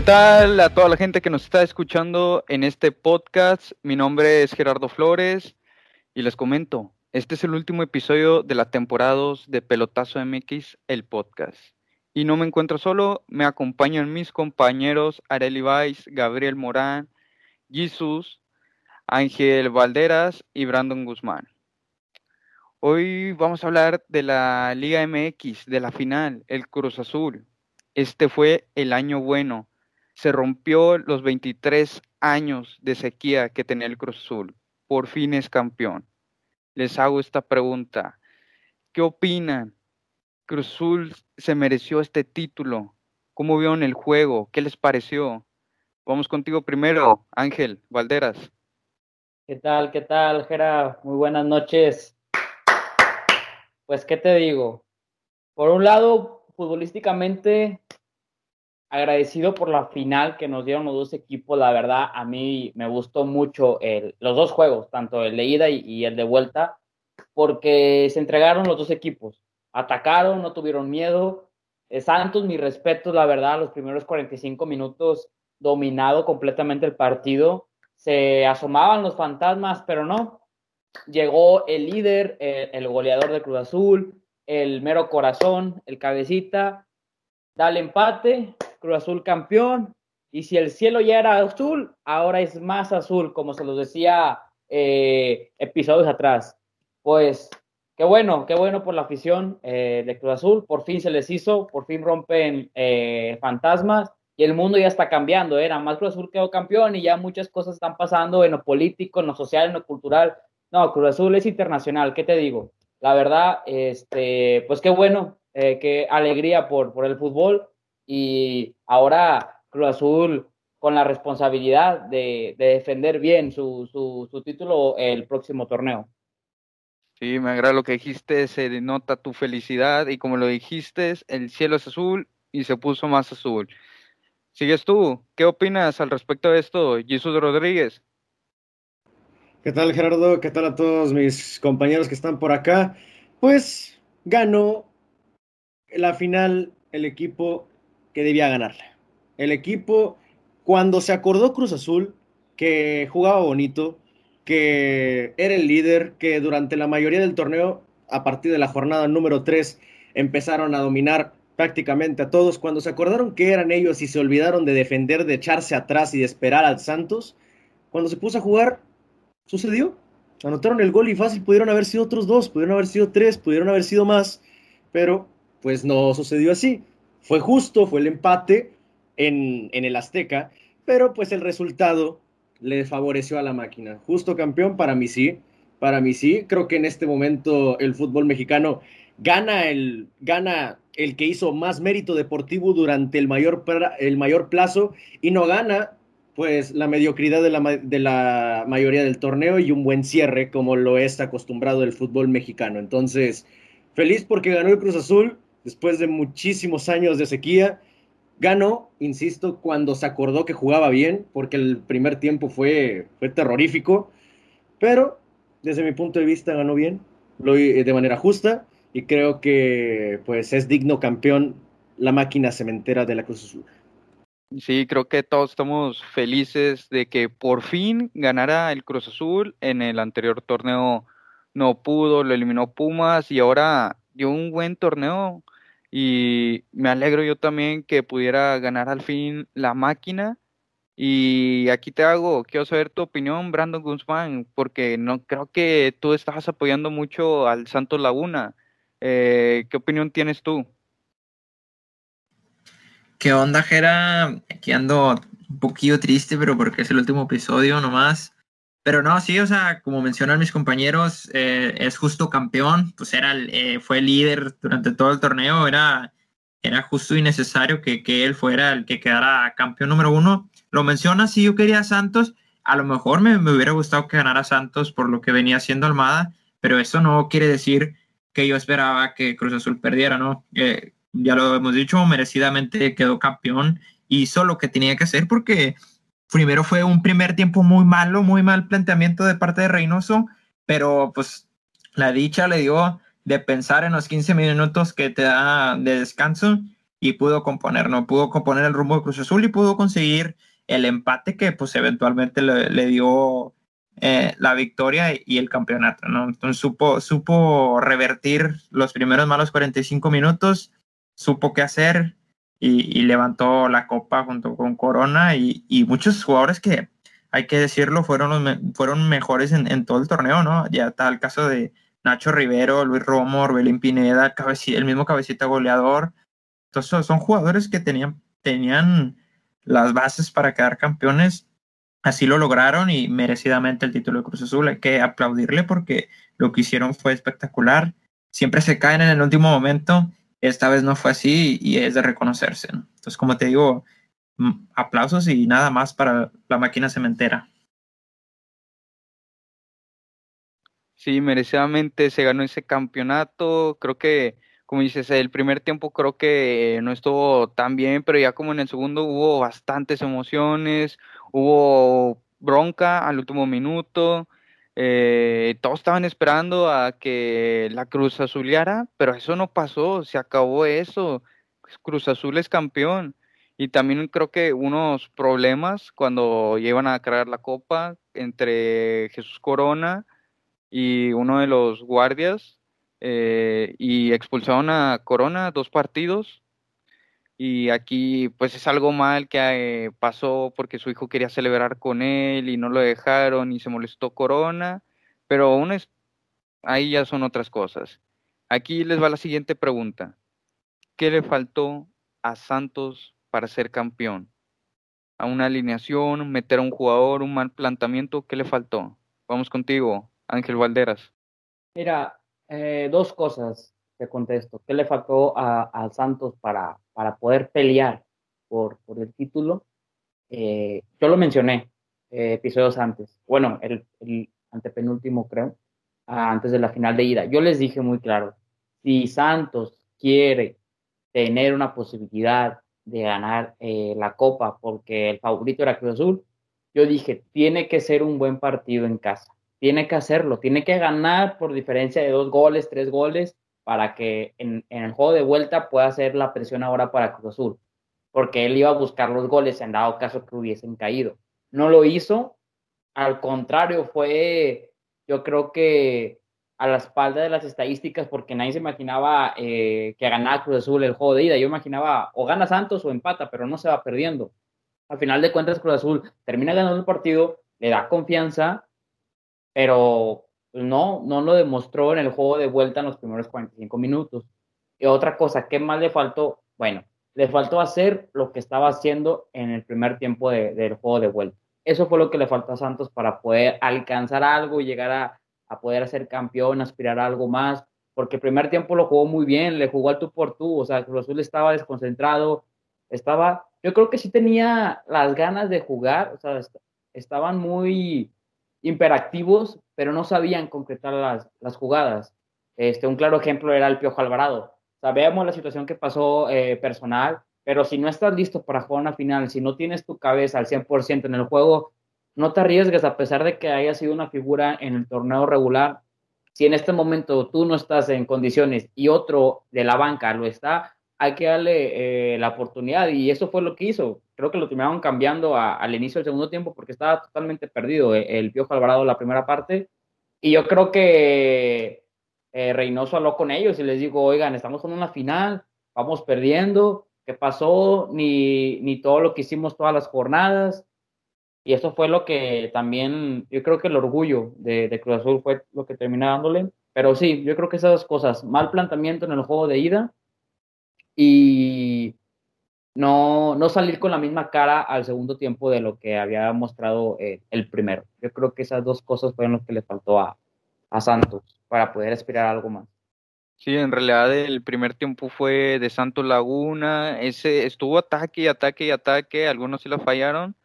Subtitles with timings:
[0.00, 3.72] ¿Qué tal a toda la gente que nos está escuchando en este podcast?
[3.82, 5.56] Mi nombre es Gerardo Flores
[6.14, 10.78] y les comento, este es el último episodio de la temporada 2 de Pelotazo MX,
[10.88, 11.58] el podcast.
[12.14, 17.10] Y no me encuentro solo, me acompañan mis compañeros Areli Weiss, Gabriel Morán,
[17.70, 18.40] Jesus,
[19.06, 21.46] Ángel Valderas y Brandon Guzmán.
[22.78, 27.46] Hoy vamos a hablar de la Liga MX, de la final, el Cruz Azul.
[27.94, 29.69] Este fue el año bueno
[30.20, 34.28] se rompió los 23 años de sequía que tenía el Cruz.
[34.86, 36.06] Por fin es campeón.
[36.74, 38.18] Les hago esta pregunta.
[38.92, 39.74] ¿Qué opinan?
[40.44, 40.78] ¿Cruz
[41.38, 42.94] se mereció este título?
[43.32, 44.50] ¿Cómo vieron el juego?
[44.52, 45.46] ¿Qué les pareció?
[46.04, 48.52] Vamos contigo primero, Ángel Valderas.
[49.46, 49.90] ¿Qué tal?
[49.90, 51.00] ¿Qué tal, Gera?
[51.02, 52.14] Muy buenas noches.
[53.86, 54.84] Pues, ¿qué te digo?
[55.54, 57.80] Por un lado, futbolísticamente,
[58.90, 61.56] agradecido por la final que nos dieron los dos equipos.
[61.58, 63.78] La verdad, a mí me gustó mucho
[64.18, 66.78] los dos juegos, tanto el de ida y, el de vuelta,
[67.32, 69.42] porque se entregaron los dos equipos.
[69.72, 71.48] Atacaron, no tuvieron miedo.
[71.88, 75.28] Eh, Santos, mi respeto, la verdad, los primeros 45 minutos
[75.60, 77.68] dominado completamente el partido.
[77.94, 80.40] Se asomaban los fantasmas, pero no.
[81.06, 86.88] Llegó el líder, el, el goleador de Cruz Azul, el mero corazón, el cabecita,
[87.54, 89.94] da el empate, Cruz Azul campeón,
[90.32, 94.40] y si el cielo ya era azul, ahora es más azul, como se los decía
[94.68, 96.56] eh, episodios atrás.
[97.02, 97.50] Pues
[97.96, 101.28] qué bueno, qué bueno por la afición eh, de Cruz Azul, por fin se les
[101.30, 106.12] hizo, por fin rompen eh, fantasmas y el mundo ya está cambiando, era más Cruz
[106.12, 109.66] Azul quedó campeón y ya muchas cosas están pasando en lo político, en lo social,
[109.66, 110.36] en lo cultural.
[110.70, 112.72] No, Cruz Azul es internacional, ¿qué te digo?
[113.00, 117.69] La verdad, este, pues qué bueno, qué alegría por, por el fútbol
[118.12, 120.48] y ahora Cruz Azul
[120.80, 126.08] con la responsabilidad de, defender bien su, su, título el próximo torneo.
[127.20, 131.50] Sí, me agrada lo que dijiste, se denota tu felicidad y como lo dijiste, el
[131.50, 133.68] cielo es azul y se puso más azul.
[134.50, 138.02] Sigues tú, ¿qué opinas al respecto de esto, Jesús Rodríguez?
[139.62, 140.40] ¿Qué tal Gerardo?
[140.40, 142.96] ¿Qué tal a todos mis compañeros que están por acá?
[143.38, 144.84] Pues ganó
[145.90, 147.69] la final el equipo
[148.20, 148.84] que debía ganarle.
[149.38, 150.18] El equipo,
[150.64, 152.14] cuando se acordó Cruz Azul,
[152.54, 153.98] que jugaba bonito,
[154.44, 159.08] que era el líder, que durante la mayoría del torneo, a partir de la jornada
[159.08, 159.80] número 3,
[160.12, 162.58] empezaron a dominar prácticamente a todos.
[162.58, 166.18] Cuando se acordaron que eran ellos y se olvidaron de defender, de echarse atrás y
[166.18, 167.36] de esperar al Santos,
[167.90, 168.80] cuando se puso a jugar,
[169.46, 169.96] sucedió.
[170.44, 173.70] Anotaron el gol y fácil pudieron haber sido otros dos, pudieron haber sido tres, pudieron
[173.70, 174.42] haber sido más,
[174.92, 175.26] pero
[175.62, 176.82] pues no sucedió así.
[177.20, 178.72] Fue justo, fue el empate
[179.16, 180.50] en, el Azteca,
[180.84, 182.20] pero pues el resultado
[182.60, 183.98] le favoreció a la máquina.
[184.06, 185.38] Justo campeón, para mí sí,
[185.78, 186.44] para mí sí.
[186.46, 188.80] Creo que en este momento el fútbol mexicano
[189.18, 193.64] gana el, gana el que hizo más mérito deportivo durante el mayor,
[193.98, 195.92] el mayor plazo y no gana
[196.34, 200.76] pues la mediocridad de la, de la mayoría del torneo y un buen cierre como
[200.76, 202.78] lo es acostumbrado el fútbol mexicano.
[202.78, 203.46] Entonces,
[203.94, 207.80] feliz porque ganó el Cruz Azul, después de muchísimos años de sequía.
[208.38, 214.10] Ganó, insisto, cuando se acordó que jugaba bien, porque el primer tiempo fue, fue terrorífico,
[214.78, 215.20] pero
[215.62, 217.00] desde mi punto de vista ganó bien,
[217.38, 221.54] lo, de manera justa, y creo que pues es digno campeón
[221.98, 223.64] la máquina cementera de la Cruz Azul.
[224.58, 229.54] Sí, creo que todos estamos felices de que por fin ganara el Cruz Azul.
[229.60, 231.06] En el anterior torneo
[231.54, 235.42] no pudo, lo eliminó Pumas y ahora dio un buen torneo
[235.90, 240.38] y me alegro yo también que pudiera ganar al fin la máquina.
[240.96, 246.12] Y aquí te hago, quiero saber tu opinión, Brandon Guzmán, porque no creo que tú
[246.12, 248.54] estabas apoyando mucho al Santos Laguna.
[249.00, 250.66] Eh, ¿Qué opinión tienes tú?
[253.18, 254.42] ¿Qué onda, Jera?
[254.50, 255.14] Aquí ando
[255.48, 258.34] un poquillo triste, pero porque es el último episodio nomás.
[258.82, 263.34] Pero no, sí, o sea, como mencionan mis compañeros, eh, es justo campeón, pues era
[263.36, 266.14] eh, fue líder durante todo el torneo, era,
[266.62, 270.48] era justo y necesario que, que, él fuera el que quedara campeón número uno.
[270.70, 272.34] Lo menciona, si yo quería a Santos,
[272.64, 275.86] a lo mejor me, me, hubiera gustado que ganara Santos por lo que venía haciendo
[275.86, 277.96] Almada, pero eso no quiere decir
[278.32, 280.46] que yo esperaba que Cruz Azul perdiera, ¿no?
[280.54, 285.74] Eh, ya lo hemos dicho, merecidamente quedó campeón, hizo lo que tenía que hacer porque
[286.30, 290.26] primero fue un primer tiempo muy malo, muy mal planteamiento de parte de Reynoso,
[290.66, 291.48] pero pues
[291.94, 296.60] la dicha le dio de pensar en los 15 minutos que te da de descanso
[297.00, 298.06] y pudo componer, ¿no?
[298.06, 300.36] Pudo componer el rumbo de Cruz Azul y pudo conseguir
[300.66, 303.54] el empate que pues eventualmente le, dio
[304.00, 306.24] eh, la victoria y el campeonato, ¿no?
[306.24, 310.72] Entonces supo, supo revertir los primeros malos 45 minutos,
[311.14, 312.16] supo qué hacer
[312.60, 316.88] y, levantó la copa junto con Corona y, muchos jugadores que,
[317.32, 320.68] hay que decirlo, fueron, fueron mejores en, todo el torneo, ¿no?
[320.70, 321.72] Ya está el caso de
[322.04, 324.34] Nacho Rivero, Luis Romo, Orbelín Pineda,
[324.66, 326.12] el mismo cabecita goleador.
[326.66, 329.16] Entonces son jugadores que tenían, tenían
[329.64, 331.46] las bases para quedar campeones.
[332.02, 334.68] Así lo lograron y merecidamente el título de Cruz Azul.
[334.68, 337.94] Hay que aplaudirle porque lo que hicieron fue espectacular.
[338.30, 340.10] Siempre se caen en el último momento.
[340.40, 342.68] Esta vez no fue así y es de reconocerse.
[342.72, 343.84] Entonces, como te digo,
[344.74, 347.48] aplausos y nada más para la máquina cementera.
[350.94, 353.78] Sí, merecidamente se ganó ese campeonato.
[353.80, 354.36] Creo que
[354.70, 358.60] como dices, el primer tiempo creo que no estuvo tan bien, pero ya como en
[358.60, 360.96] el segundo hubo bastantes emociones,
[361.32, 364.28] hubo bronca al último minuto,
[364.82, 370.64] eh, todos estaban esperando a que la Cruz Azuliara, pero eso no pasó, se acabó
[370.64, 371.22] eso,
[371.82, 373.14] Cruz Azul es campeón.
[373.58, 380.06] Y también creo que unos problemas cuando llevan a cargar la copa entre Jesús Corona
[380.70, 382.58] y uno de los guardias,
[383.00, 386.42] eh, y expulsaron a Corona dos partidos.
[387.42, 389.38] Y aquí pues es algo mal que
[389.86, 393.70] eh, pasó porque su hijo quería celebrar con él y no lo dejaron y se
[393.70, 394.84] molestó Corona,
[395.26, 395.88] pero aún es,
[396.62, 397.98] ahí ya son otras cosas.
[398.50, 400.18] Aquí les va la siguiente pregunta.
[400.96, 401.88] ¿Qué le faltó
[402.20, 404.30] a Santos para ser campeón?
[405.16, 408.26] ¿A una alineación, meter a un jugador, un mal planteamiento?
[408.26, 408.98] ¿Qué le faltó?
[409.26, 411.14] Vamos contigo, Ángel Valderas.
[411.74, 414.62] Mira, eh, dos cosas te contesto.
[414.66, 418.02] ¿Qué le faltó a, Santos para, para poder pelear
[418.48, 419.66] por, por el título?
[420.30, 421.70] Eh, yo lo mencioné
[422.10, 423.20] eh, episodios antes.
[423.26, 425.54] Bueno, el, el antepenúltimo, creo,
[426.06, 427.24] antes de la final de ida.
[427.26, 428.34] Yo les dije muy claro,
[428.82, 430.56] si Santos quiere
[431.12, 436.24] tener una posibilidad de ganar la copa porque el favorito era Cruz Azul,
[436.72, 439.30] yo dije, tiene que ser un buen partido en casa
[439.60, 444.34] tiene que hacerlo, tiene que ganar por diferencia de dos goles, tres goles, para que
[444.38, 447.58] en, el juego de vuelta pueda hacer la presión ahora para Cruz Azul,
[448.10, 451.18] porque él iba a buscar los goles en dado caso que hubiesen caído.
[451.50, 452.36] No lo hizo,
[452.94, 454.72] al contrario, fue,
[455.06, 456.20] yo creo que
[456.58, 460.84] a la espalda de las estadísticas, porque nadie se imaginaba eh, que ganaba Cruz Azul
[460.84, 461.36] el juego de ida.
[461.38, 464.32] Yo imaginaba o gana Santos o empata, pero no se va perdiendo.
[464.88, 468.66] Al final de cuentas, Cruz Azul termina ganando el partido, le da confianza
[469.52, 474.26] pero no, no lo demostró en el juego de vuelta en los primeros 45 minutos.
[474.78, 476.40] Y otra cosa, ¿qué más le faltó?
[476.56, 481.08] Bueno, le faltó hacer lo que estaba haciendo en el primer tiempo del juego de
[481.08, 481.36] vuelta.
[481.64, 485.20] Eso fue lo que le faltó a Santos para poder alcanzar algo y llegar a,
[485.48, 487.64] a poder ser campeón, aspirar a algo más,
[487.94, 490.64] porque el primer tiempo lo jugó muy bien, le jugó al tú por tú, o
[490.64, 492.44] sea, Cruz Azul estaba desconcentrado,
[492.88, 496.40] estaba, yo creo que sí tenía las ganas de jugar, o sea,
[496.94, 498.10] estaban muy,
[498.62, 502.14] imperactivos, pero no sabían concretar las, jugadas.
[502.58, 504.52] Este, un claro ejemplo era el Piojo Alvarado.
[504.82, 508.92] Sabemos la situación que pasó eh, personal, pero si no estás listo para jugar una
[508.92, 511.72] final, si no tienes tu cabeza al 100% en el juego,
[512.14, 515.80] no te arriesgues a pesar de que haya sido una figura en el torneo regular.
[516.34, 520.26] Si en este momento tú no estás en condiciones y otro de la banca lo
[520.26, 524.02] está, hay que darle eh, la oportunidad y eso fue lo que hizo.
[524.20, 528.18] Creo que lo terminaron cambiando al inicio del segundo tiempo porque estaba totalmente perdido eh,
[528.18, 529.70] el Piojo Alvarado la primera parte
[530.20, 531.84] y yo creo que
[532.32, 536.86] eh, Reynoso habló con ellos y les dijo, oigan, estamos con una final, vamos perdiendo,
[537.06, 537.88] ¿qué pasó?
[537.92, 540.66] Ni, ni todo lo que hicimos todas las jornadas.
[541.42, 545.22] Y eso fue lo que también, yo creo que el orgullo de, de Cruz Azul
[545.22, 546.50] fue lo que termina dándole.
[546.74, 549.94] Pero sí, yo creo que esas dos cosas, mal planteamiento en el juego de ida
[550.94, 551.94] y
[552.74, 556.96] no, no salir con la misma cara al segundo tiempo de lo que había mostrado
[557.00, 557.84] eh, el primero.
[558.00, 560.16] Yo creo que esas dos cosas fueron lo que le faltó a,
[560.70, 562.68] a Santos para poder aspirar algo más.
[563.36, 568.66] Sí, en realidad el primer tiempo fue de Santos Laguna, ese estuvo ataque y ataque
[568.66, 570.36] y ataque, algunos sí lo fallaron,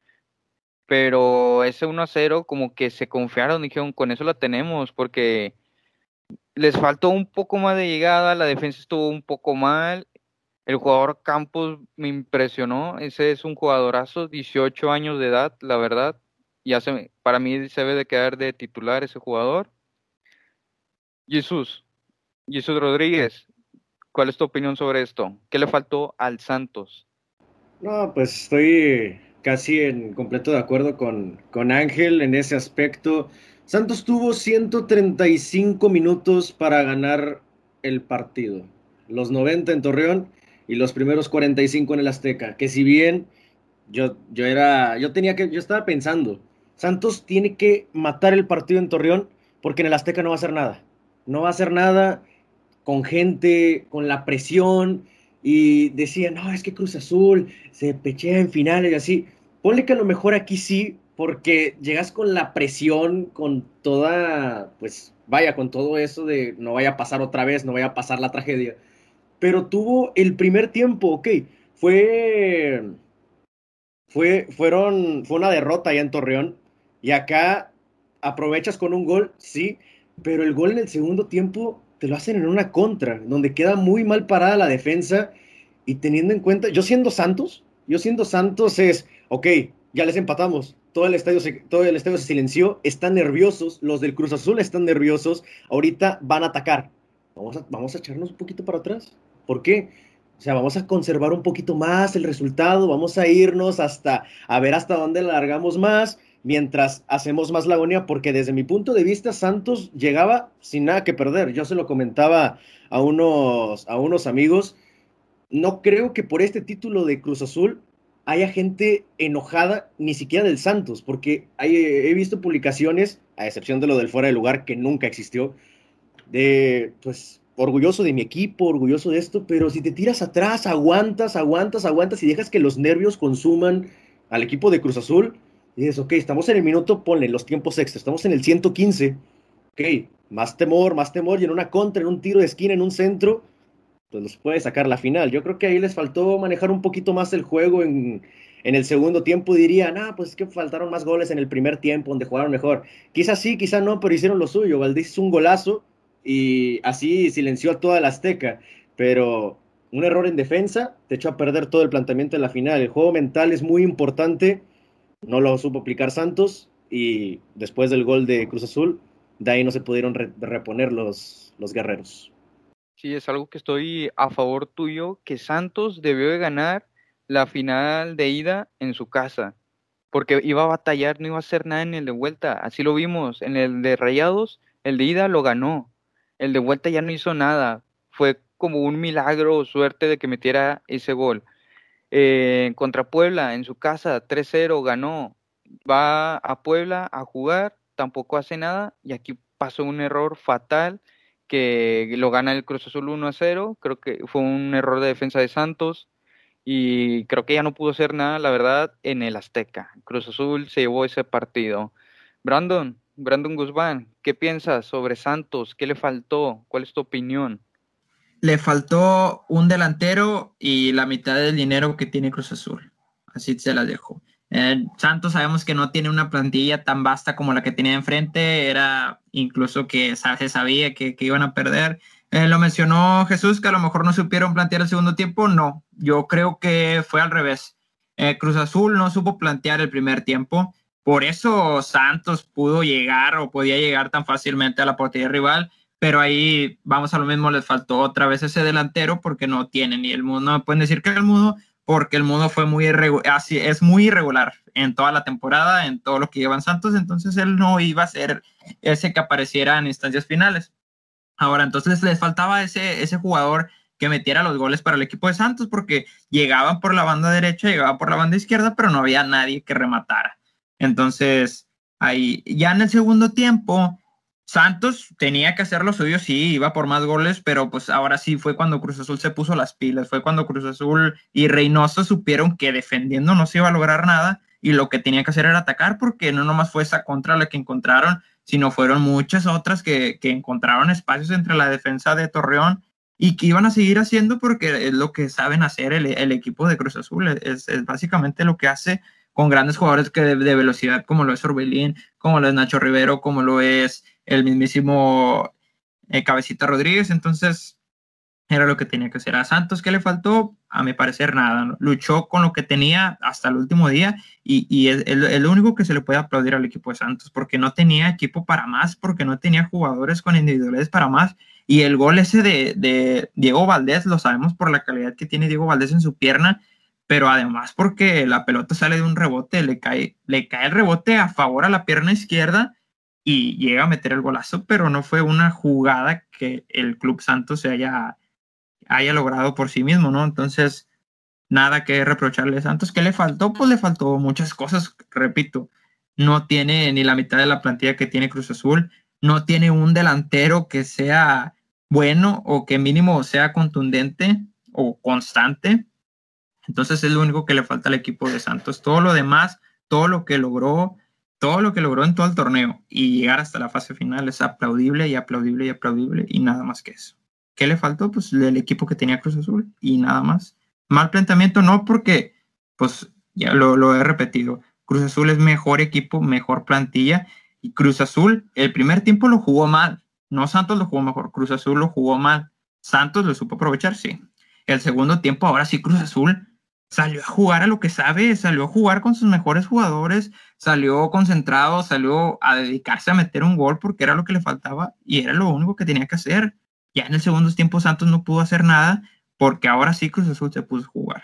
[0.85, 5.55] pero ese 1 a 0 como que se confiaron, dijeron, con eso la tenemos, porque
[6.55, 10.07] les faltó un poco más de llegada, la defensa estuvo un poco mal
[10.65, 12.97] el jugador Campos me impresionó.
[12.99, 16.19] Ese es un jugadorazo, 18 años de edad, la verdad.
[16.63, 19.69] Ya se, para mí se debe de quedar de titular ese jugador.
[21.27, 21.85] Jesús,
[22.47, 23.45] Jesús Rodríguez,
[24.11, 25.37] ¿cuál es tu opinión sobre esto?
[25.49, 27.07] ¿Qué le faltó al Santos?
[27.81, 33.29] No, pues estoy casi en completo de acuerdo con, con Ángel en ese aspecto.
[33.65, 37.41] Santos tuvo 135 minutos para ganar
[37.83, 38.65] el partido.
[39.07, 40.31] Los 90 en Torreón
[40.67, 42.57] y los primeros 45 en el Azteca.
[42.57, 43.27] Que si bien
[43.89, 46.39] yo, yo era, yo tenía que, yo estaba pensando,
[46.75, 49.29] Santos tiene que matar el partido en Torreón
[49.61, 50.83] porque en el Azteca no va a hacer nada.
[51.25, 52.23] No va a hacer nada
[52.83, 55.05] con gente, con la presión
[55.41, 59.25] y decían, no, es que Cruz Azul se pechea en finales y así.
[59.61, 65.13] Ponle que a lo mejor aquí sí, porque llegas con la presión, con toda, pues
[65.27, 68.19] vaya, con todo eso de no vaya a pasar otra vez, no vaya a pasar
[68.19, 68.75] la tragedia.
[69.39, 71.27] Pero tuvo el primer tiempo, ok,
[71.73, 72.83] fue,
[74.07, 76.55] fue, fueron, fue una derrota allá en Torreón
[77.01, 77.71] y acá
[78.21, 79.77] aprovechas con un gol, sí,
[80.23, 83.75] pero el gol en el segundo tiempo te lo hacen en una contra, donde queda
[83.75, 85.31] muy mal parada la defensa
[85.85, 89.47] y teniendo en cuenta, yo siendo Santos, yo siendo Santos es, ok,
[89.93, 94.01] ya les empatamos, todo el estadio se, todo el estadio se silenció, están nerviosos, los
[94.01, 96.89] del Cruz Azul están nerviosos, ahorita van a atacar.
[97.35, 99.13] Vamos a, vamos a echarnos un poquito para atrás.
[99.45, 99.89] ¿Por qué?
[100.37, 104.59] O sea, vamos a conservar un poquito más el resultado, vamos a irnos hasta a
[104.59, 109.03] ver hasta dónde largamos más mientras hacemos más la agonía, porque desde mi punto de
[109.03, 111.53] vista Santos llegaba sin nada que perder.
[111.53, 112.59] Yo se lo comentaba
[112.89, 114.75] a unos, a unos amigos.
[115.49, 117.81] No creo que por este título de Cruz Azul
[118.25, 123.97] haya gente enojada, ni siquiera del Santos, porque he visto publicaciones, a excepción de lo
[123.97, 125.55] del fuera de lugar, que nunca existió,
[126.31, 131.35] de, pues, orgulloso de mi equipo, orgulloso de esto, pero si te tiras atrás, aguantas,
[131.35, 133.87] aguantas, aguantas y dejas que los nervios consuman
[134.29, 135.37] al equipo de Cruz Azul,
[135.75, 139.17] y dices, ok, estamos en el minuto, ponle los tiempos extra, estamos en el 115,
[139.71, 139.81] ok,
[140.29, 142.91] más temor, más temor, y en una contra, en un tiro de esquina, en un
[142.91, 143.43] centro,
[144.09, 145.31] pues los puede sacar la final.
[145.31, 148.21] Yo creo que ahí les faltó manejar un poquito más el juego en,
[148.63, 149.55] en el segundo tiempo.
[149.55, 152.83] Dirían, ah, pues es que faltaron más goles en el primer tiempo, donde jugaron mejor.
[153.11, 154.79] Quizás sí, quizás no, pero hicieron lo suyo.
[154.79, 155.83] Valdés hizo un golazo
[156.25, 158.59] y así silenció a toda la Azteca,
[158.97, 159.57] pero
[159.91, 162.81] un error en defensa te echó a perder todo el planteamiento en la final.
[162.81, 164.61] El juego mental es muy importante
[165.25, 168.99] no lo supo aplicar Santos y después del gol de Cruz Azul,
[169.39, 172.31] de ahí no se pudieron reponer los, los guerreros.
[172.95, 176.87] Sí, es algo que estoy a favor tuyo, que Santos debió de ganar
[177.27, 179.55] la final de ida en su casa,
[180.11, 182.93] porque iba a batallar, no iba a hacer nada en el de vuelta, así lo
[182.93, 185.91] vimos, en el de Rayados, el de ida lo ganó,
[186.37, 190.27] el de vuelta ya no hizo nada, fue como un milagro o suerte de que
[190.27, 191.43] metiera ese gol.
[192.11, 195.35] Eh, contra Puebla en su casa 3-0 ganó,
[195.89, 201.01] va a Puebla a jugar, tampoco hace nada y aquí pasó un error fatal
[201.47, 205.47] que lo gana el Cruz Azul 1-0, creo que fue un error de defensa de
[205.47, 206.09] Santos
[206.63, 209.91] y creo que ya no pudo hacer nada, la verdad, en el Azteca.
[210.03, 211.93] Cruz Azul se llevó ese partido.
[212.43, 215.75] Brandon, Brandon Guzmán, ¿qué piensas sobre Santos?
[215.75, 216.65] ¿Qué le faltó?
[216.67, 217.61] ¿Cuál es tu opinión?
[218.45, 222.91] le faltó un delantero y la mitad del dinero que tiene Cruz Azul.
[223.33, 224.21] Así se la dejo.
[224.51, 228.69] Eh, Santos sabemos que no tiene una plantilla tan vasta como la que tenía enfrente,
[228.69, 231.99] era incluso que se sabía que, iban a perder.
[232.29, 235.47] Eh, lo mencionó Jesús, que a lo mejor no supieron plantear el segundo tiempo.
[235.47, 237.75] No, yo creo que fue al revés.
[238.17, 240.73] Eh, Cruz Azul no supo plantear el primer tiempo.
[241.05, 246.19] Por eso Santos pudo llegar o podía llegar tan fácilmente a la portería rival pero
[246.19, 250.11] ahí vamos a lo mismo, les faltó otra vez ese delantero porque no tienen y
[250.11, 252.87] el mundo, no pueden decir que el mundo porque el mundo fue muy
[253.25, 257.37] así es muy irregular en toda la temporada, en todo lo que llevan Santos, entonces
[257.37, 258.43] él no iba a ser
[258.81, 260.73] ese que apareciera en instancias finales.
[261.37, 265.33] Ahora, entonces les faltaba ese, ese jugador que metiera los goles para el equipo de
[265.33, 269.23] Santos porque llegaban por la banda derecha, llegaban por la banda izquierda, pero no había
[269.23, 270.37] nadie que rematara.
[270.79, 271.67] Entonces,
[271.99, 273.97] ahí ya en el segundo tiempo,
[274.45, 278.37] Santos tenía que hacer lo suyo, sí, iba por más goles, pero pues ahora sí
[278.37, 282.55] fue cuando Cruz Azul se puso las pilas, fue cuando Cruz Azul y Reynoso supieron
[282.55, 285.59] que defendiendo no se iba a lograr nada y lo que tenía que hacer era
[285.59, 290.19] atacar porque no nomás fue esa contra la que encontraron, sino fueron muchas otras que,
[290.21, 292.83] encontraron espacios entre la defensa de Torreón
[293.17, 296.77] y que iban a seguir haciendo porque es lo que saben hacer el, equipo de
[296.77, 299.01] Cruz Azul, es, básicamente lo que hace
[299.35, 302.79] con grandes jugadores que de, de velocidad como lo es Orbelín, como lo es Nacho
[302.79, 305.53] Rivero, como lo es el mismísimo
[306.07, 307.77] eh, Cabecita Rodríguez, entonces
[308.47, 309.35] era lo que tenía que hacer.
[309.35, 310.55] A Santos, ¿qué le faltó?
[310.69, 311.75] A mi parecer, nada.
[311.79, 315.93] Luchó con lo que tenía hasta el último día y, es, el único que se
[315.93, 319.39] le puede aplaudir al equipo de Santos, porque no tenía equipo para más, porque no
[319.39, 321.35] tenía jugadores con individualidades para más
[321.67, 325.65] Y el gol ese de, Diego Valdés, lo sabemos por la calidad que tiene Diego
[325.65, 326.61] Valdés en su pierna,
[327.07, 331.17] pero además porque la pelota sale de un rebote, le cae, le cae el rebote
[331.17, 332.75] a favor a la pierna izquierda
[333.23, 337.61] y llega a meter el golazo, pero no fue una jugada que el Club Santos
[337.61, 338.17] se haya,
[338.87, 340.23] haya logrado por sí mismo, ¿no?
[340.23, 340.87] Entonces,
[341.49, 342.91] nada que reprocharle a Santos.
[342.91, 343.53] ¿Qué le faltó?
[343.53, 345.69] Pues le faltó muchas cosas, repito.
[346.17, 349.93] No tiene ni la mitad de la plantilla que tiene Cruz Azul, no tiene un
[349.93, 351.55] delantero que sea
[351.89, 355.85] bueno o que mínimo sea contundente o constante.
[356.67, 358.81] Entonces es lo único que le falta al equipo de Santos.
[358.81, 360.95] Todo lo demás, todo lo que logró,
[361.39, 364.41] todo lo que logró en todo el torneo y llegar hasta la fase final es
[364.41, 367.15] aplaudible y aplaudible y aplaudible y nada más que eso.
[367.55, 368.11] ¿Qué le faltó?
[368.11, 370.57] Pues el equipo que tenía Cruz Azul y nada más.
[370.89, 372.35] Mal planteamiento no porque,
[372.75, 377.27] pues ya lo, lo he repetido, Cruz Azul es mejor equipo, mejor plantilla
[377.61, 380.03] y Cruz Azul el primer tiempo lo jugó mal.
[380.29, 382.51] No Santos lo jugó mejor, Cruz Azul lo jugó mal.
[382.81, 384.21] Santos lo supo aprovechar, sí.
[384.67, 386.47] El segundo tiempo, ahora sí, Cruz Azul
[386.89, 391.09] salió a jugar a lo que sabe, salió a jugar con sus mejores jugadores, salió
[391.09, 395.21] concentrado, salió a dedicarse a meter un gol porque era lo que le faltaba y
[395.21, 396.55] era lo único que tenía que hacer.
[396.93, 399.01] Ya en el segundo tiempo Santos no pudo hacer nada
[399.37, 401.23] porque ahora sí Cruz Azul se puso a jugar.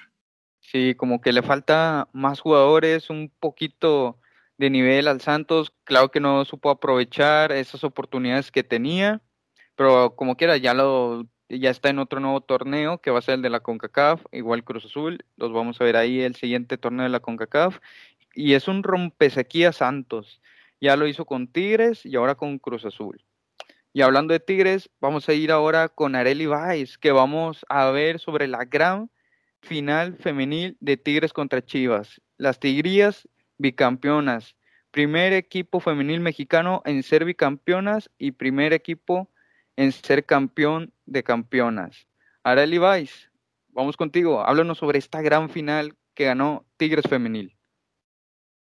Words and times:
Sí, 0.60 0.96
como 0.96 1.22
que 1.22 1.34
le 1.34 1.42
falta 1.42 2.08
más 2.14 2.40
jugadores, 2.40 3.10
un 3.10 3.32
poquito 3.40 4.20
de 4.58 4.70
nivel 4.70 5.08
al 5.08 5.22
Santos. 5.22 5.74
Claro 5.84 6.12
que 6.12 6.20
no 6.20 6.46
supo 6.46 6.70
aprovechar 6.70 7.52
esas 7.52 7.84
oportunidades 7.84 8.52
que 8.52 8.64
tenía, 8.64 9.22
pero 9.76 10.16
como 10.16 10.38
quiera, 10.38 10.58
ya 10.58 10.74
lo 10.74 11.28
ya 11.60 11.70
está 11.70 11.90
en 11.90 12.00
otro 12.00 12.20
nuevo 12.20 12.42
torneo 12.42 13.00
que 13.00 13.12
va 13.12 13.20
a 13.20 13.22
ser 13.22 13.36
el 13.36 13.42
de 13.42 13.50
la 13.50 13.60
CONCACAF, 13.60 14.26
igual 14.32 14.64
Cruz 14.64 14.86
Azul, 14.86 15.26
los 15.38 15.52
vamos 15.52 15.82
a 15.82 15.84
ver 15.84 15.98
ahí 15.98 16.22
el 16.22 16.36
siguiente 16.36 16.78
torneo 16.78 17.04
de 17.04 17.10
la 17.10 17.20
CONCACAF 17.20 17.80
y 18.34 18.54
es 18.54 18.68
un 18.68 18.84
rompesequía 18.84 19.72
Santos. 19.74 20.42
Ya 20.80 20.96
lo 20.96 21.08
hizo 21.08 21.26
con 21.26 21.48
Tigres 21.48 22.06
y 22.06 22.16
ahora 22.16 22.36
con 22.36 22.58
Cruz 22.58 22.86
Azul. 22.86 23.24
Y 23.94 24.02
hablando 24.02 24.34
de 24.34 24.40
Tigres, 24.40 24.90
vamos 25.02 25.28
a 25.28 25.34
ir 25.34 25.52
ahora 25.52 25.90
con 25.90 26.16
Areli 26.16 26.46
Valls, 26.46 26.98
que 26.98 27.12
vamos 27.12 27.66
a 27.68 27.92
ver 27.92 28.20
sobre 28.20 28.48
la 28.48 28.64
gran 28.64 29.12
final 29.62 30.16
femenil 30.18 30.78
de 30.80 30.98
Tigres 30.98 31.34
contra 31.34 31.64
Chivas. 31.64 32.22
Las 32.38 32.60
Tigrías 32.60 33.28
bicampeonas, 33.58 34.56
primer 34.92 35.34
equipo 35.34 35.82
femenil 35.82 36.22
mexicano 36.22 36.82
en 36.86 37.04
ser 37.04 37.26
bicampeonas 37.26 38.10
y 38.18 38.32
primer 38.32 38.74
equipo 38.74 39.30
en 39.76 39.92
ser 39.92 40.26
campeón 40.26 40.94
de 41.06 41.24
campeonas. 41.24 42.08
Arely 42.44 42.80
Weiss, 42.80 43.32
vamos 43.70 43.98
contigo, 43.98 44.42
háblanos 44.42 44.78
sobre 44.78 45.00
esta 45.00 45.22
gran 45.22 45.50
final 45.50 45.96
que 46.14 46.26
ganó 46.26 46.66
Tigres 46.78 47.06
Femenil. 47.10 47.56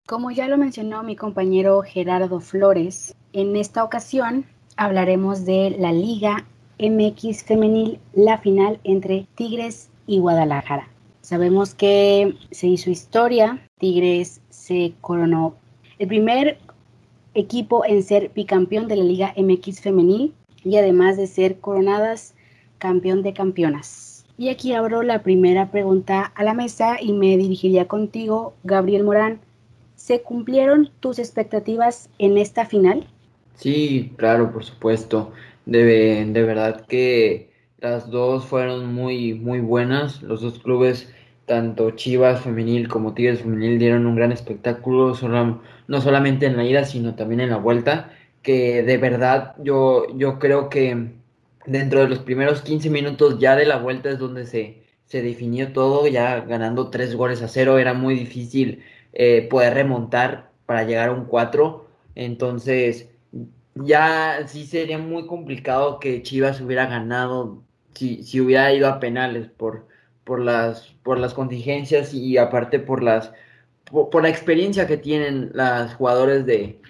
Como 0.07 0.31
ya 0.31 0.47
lo 0.49 0.57
mencionó 0.57 1.03
mi 1.03 1.17
compañero 1.17 1.83
Gerardo 1.83 2.41
Flores, 2.41 3.17
en 3.33 3.57
esta 3.57 3.83
ocasión 3.83 4.47
hablaremos 4.77 5.45
de 5.45 5.75
la 5.79 5.93
Liga 5.93 6.47
MX 6.79 7.45
Femenil, 7.45 7.99
la 8.13 8.39
final 8.39 8.81
entre 8.85 9.27
Tigres 9.35 9.91
y 10.07 10.19
Guadalajara. 10.19 10.89
Sabemos 11.23 11.75
que 11.75 12.37
se 12.53 12.69
hizo 12.69 12.91
historia, 12.91 13.67
Tigres 13.79 14.41
se 14.51 14.95
coronó 15.01 15.57
el 15.99 16.07
primer 16.07 16.59
equipo 17.35 17.85
en 17.85 18.03
ser 18.03 18.31
bicampeón 18.35 18.89
de 18.89 18.97
la 18.97 19.05
Liga 19.05 19.35
MX 19.37 19.81
femenil 19.81 20.35
y 20.65 20.77
además 20.77 21.17
de 21.17 21.27
ser 21.27 21.59
coronadas 21.59 22.35
campeón 22.79 23.23
de 23.23 23.33
campeonas. 23.33 24.25
Y 24.39 24.51
aquí 24.51 24.75
abro 24.75 25.03
la 25.03 25.23
primera 25.23 25.71
pregunta 25.71 26.23
a 26.23 26.45
la 26.45 26.55
mesa 26.55 26.97
y 27.01 27.13
me 27.13 27.37
dirigiría 27.37 27.89
contigo, 27.89 28.55
Gabriel 28.65 29.05
Morán. 29.05 29.41
¿Se 29.95 30.21
cumplieron 30.21 30.91
tus 31.01 31.19
expectativas 31.19 32.11
en 32.19 32.37
esta 32.37 32.67
final? 32.67 33.07
Sí, 33.55 34.13
claro, 34.17 34.53
por 34.53 34.65
supuesto. 34.65 35.33
De, 35.65 36.27
de 36.27 36.43
verdad 36.43 36.85
que 36.87 37.51
las 37.79 38.11
dos 38.11 38.45
fueron 38.45 38.95
muy, 38.95 39.35
muy 39.35 39.61
buenas. 39.61 40.23
Los 40.23 40.43
dos 40.43 40.59
clubes 40.59 41.09
tanto 41.47 41.93
Chivas 41.93 42.43
femenil 42.43 42.89
como 42.89 43.15
Tigres 43.15 43.41
femenil 43.41 43.79
dieron 43.79 44.07
un 44.07 44.17
gran 44.17 44.33
espectáculo, 44.33 45.15
no 45.87 46.01
solamente 46.01 46.47
en 46.47 46.57
la 46.57 46.65
ida, 46.65 46.85
sino 46.85 47.15
también 47.15 47.41
en 47.41 47.51
la 47.51 47.57
vuelta, 47.57 48.11
que 48.47 48.85
de 48.85 48.97
verdad 48.97 49.57
yo, 49.59 50.07
yo 50.17 50.39
creo 50.39 50.69
que 50.69 51.15
dentro 51.67 52.01
de 52.01 52.09
los 52.09 52.21
primeros 52.21 52.63
15 52.63 52.91
minutos 52.91 53.41
ya 53.41 53.57
de 53.57 53.67
la 53.67 53.79
vuelta 53.79 54.09
es 54.09 54.21
donde 54.21 54.47
se, 54.47 54.85
se 55.07 55.21
definió 55.21 55.73
todo, 55.73 56.07
ya 56.07 56.41
ganando 56.43 56.91
tres 56.91 57.17
goles 57.17 57.43
a 57.43 57.49
cero, 57.49 57.79
era 57.79 57.93
muy 57.93 58.15
difícil 58.15 58.85
eh, 59.15 59.49
poder 59.51 59.75
remontar 59.75 60.53
para 60.65 60.85
llegar 60.85 61.09
a 61.09 61.13
un 61.13 61.25
4, 61.25 61.89
entonces 62.15 63.09
ya 63.75 64.47
sí 64.47 64.65
sería 64.65 64.99
muy 64.99 65.27
complicado 65.27 65.99
que 65.99 66.23
Chivas 66.23 66.61
hubiera 66.61 66.87
ganado 66.87 67.65
si, 67.95 68.23
si 68.23 68.41
hubiera 68.41 68.73
ido 68.73 68.87
a 68.87 69.01
penales 69.01 69.49
por 69.49 69.89
por 70.23 70.41
las, 70.41 70.95
por 71.03 71.19
las 71.19 71.35
contingencias 71.35 72.15
y 72.15 72.37
aparte 72.39 72.81
por 72.81 73.03
las 73.03 73.33
por, 73.91 74.23
la 74.23 74.29
experiencia 74.29 74.87
que 74.87 74.97
tienen 74.97 75.51
las 75.55 75.95
jugadores 75.95 76.47
de, 76.47 76.81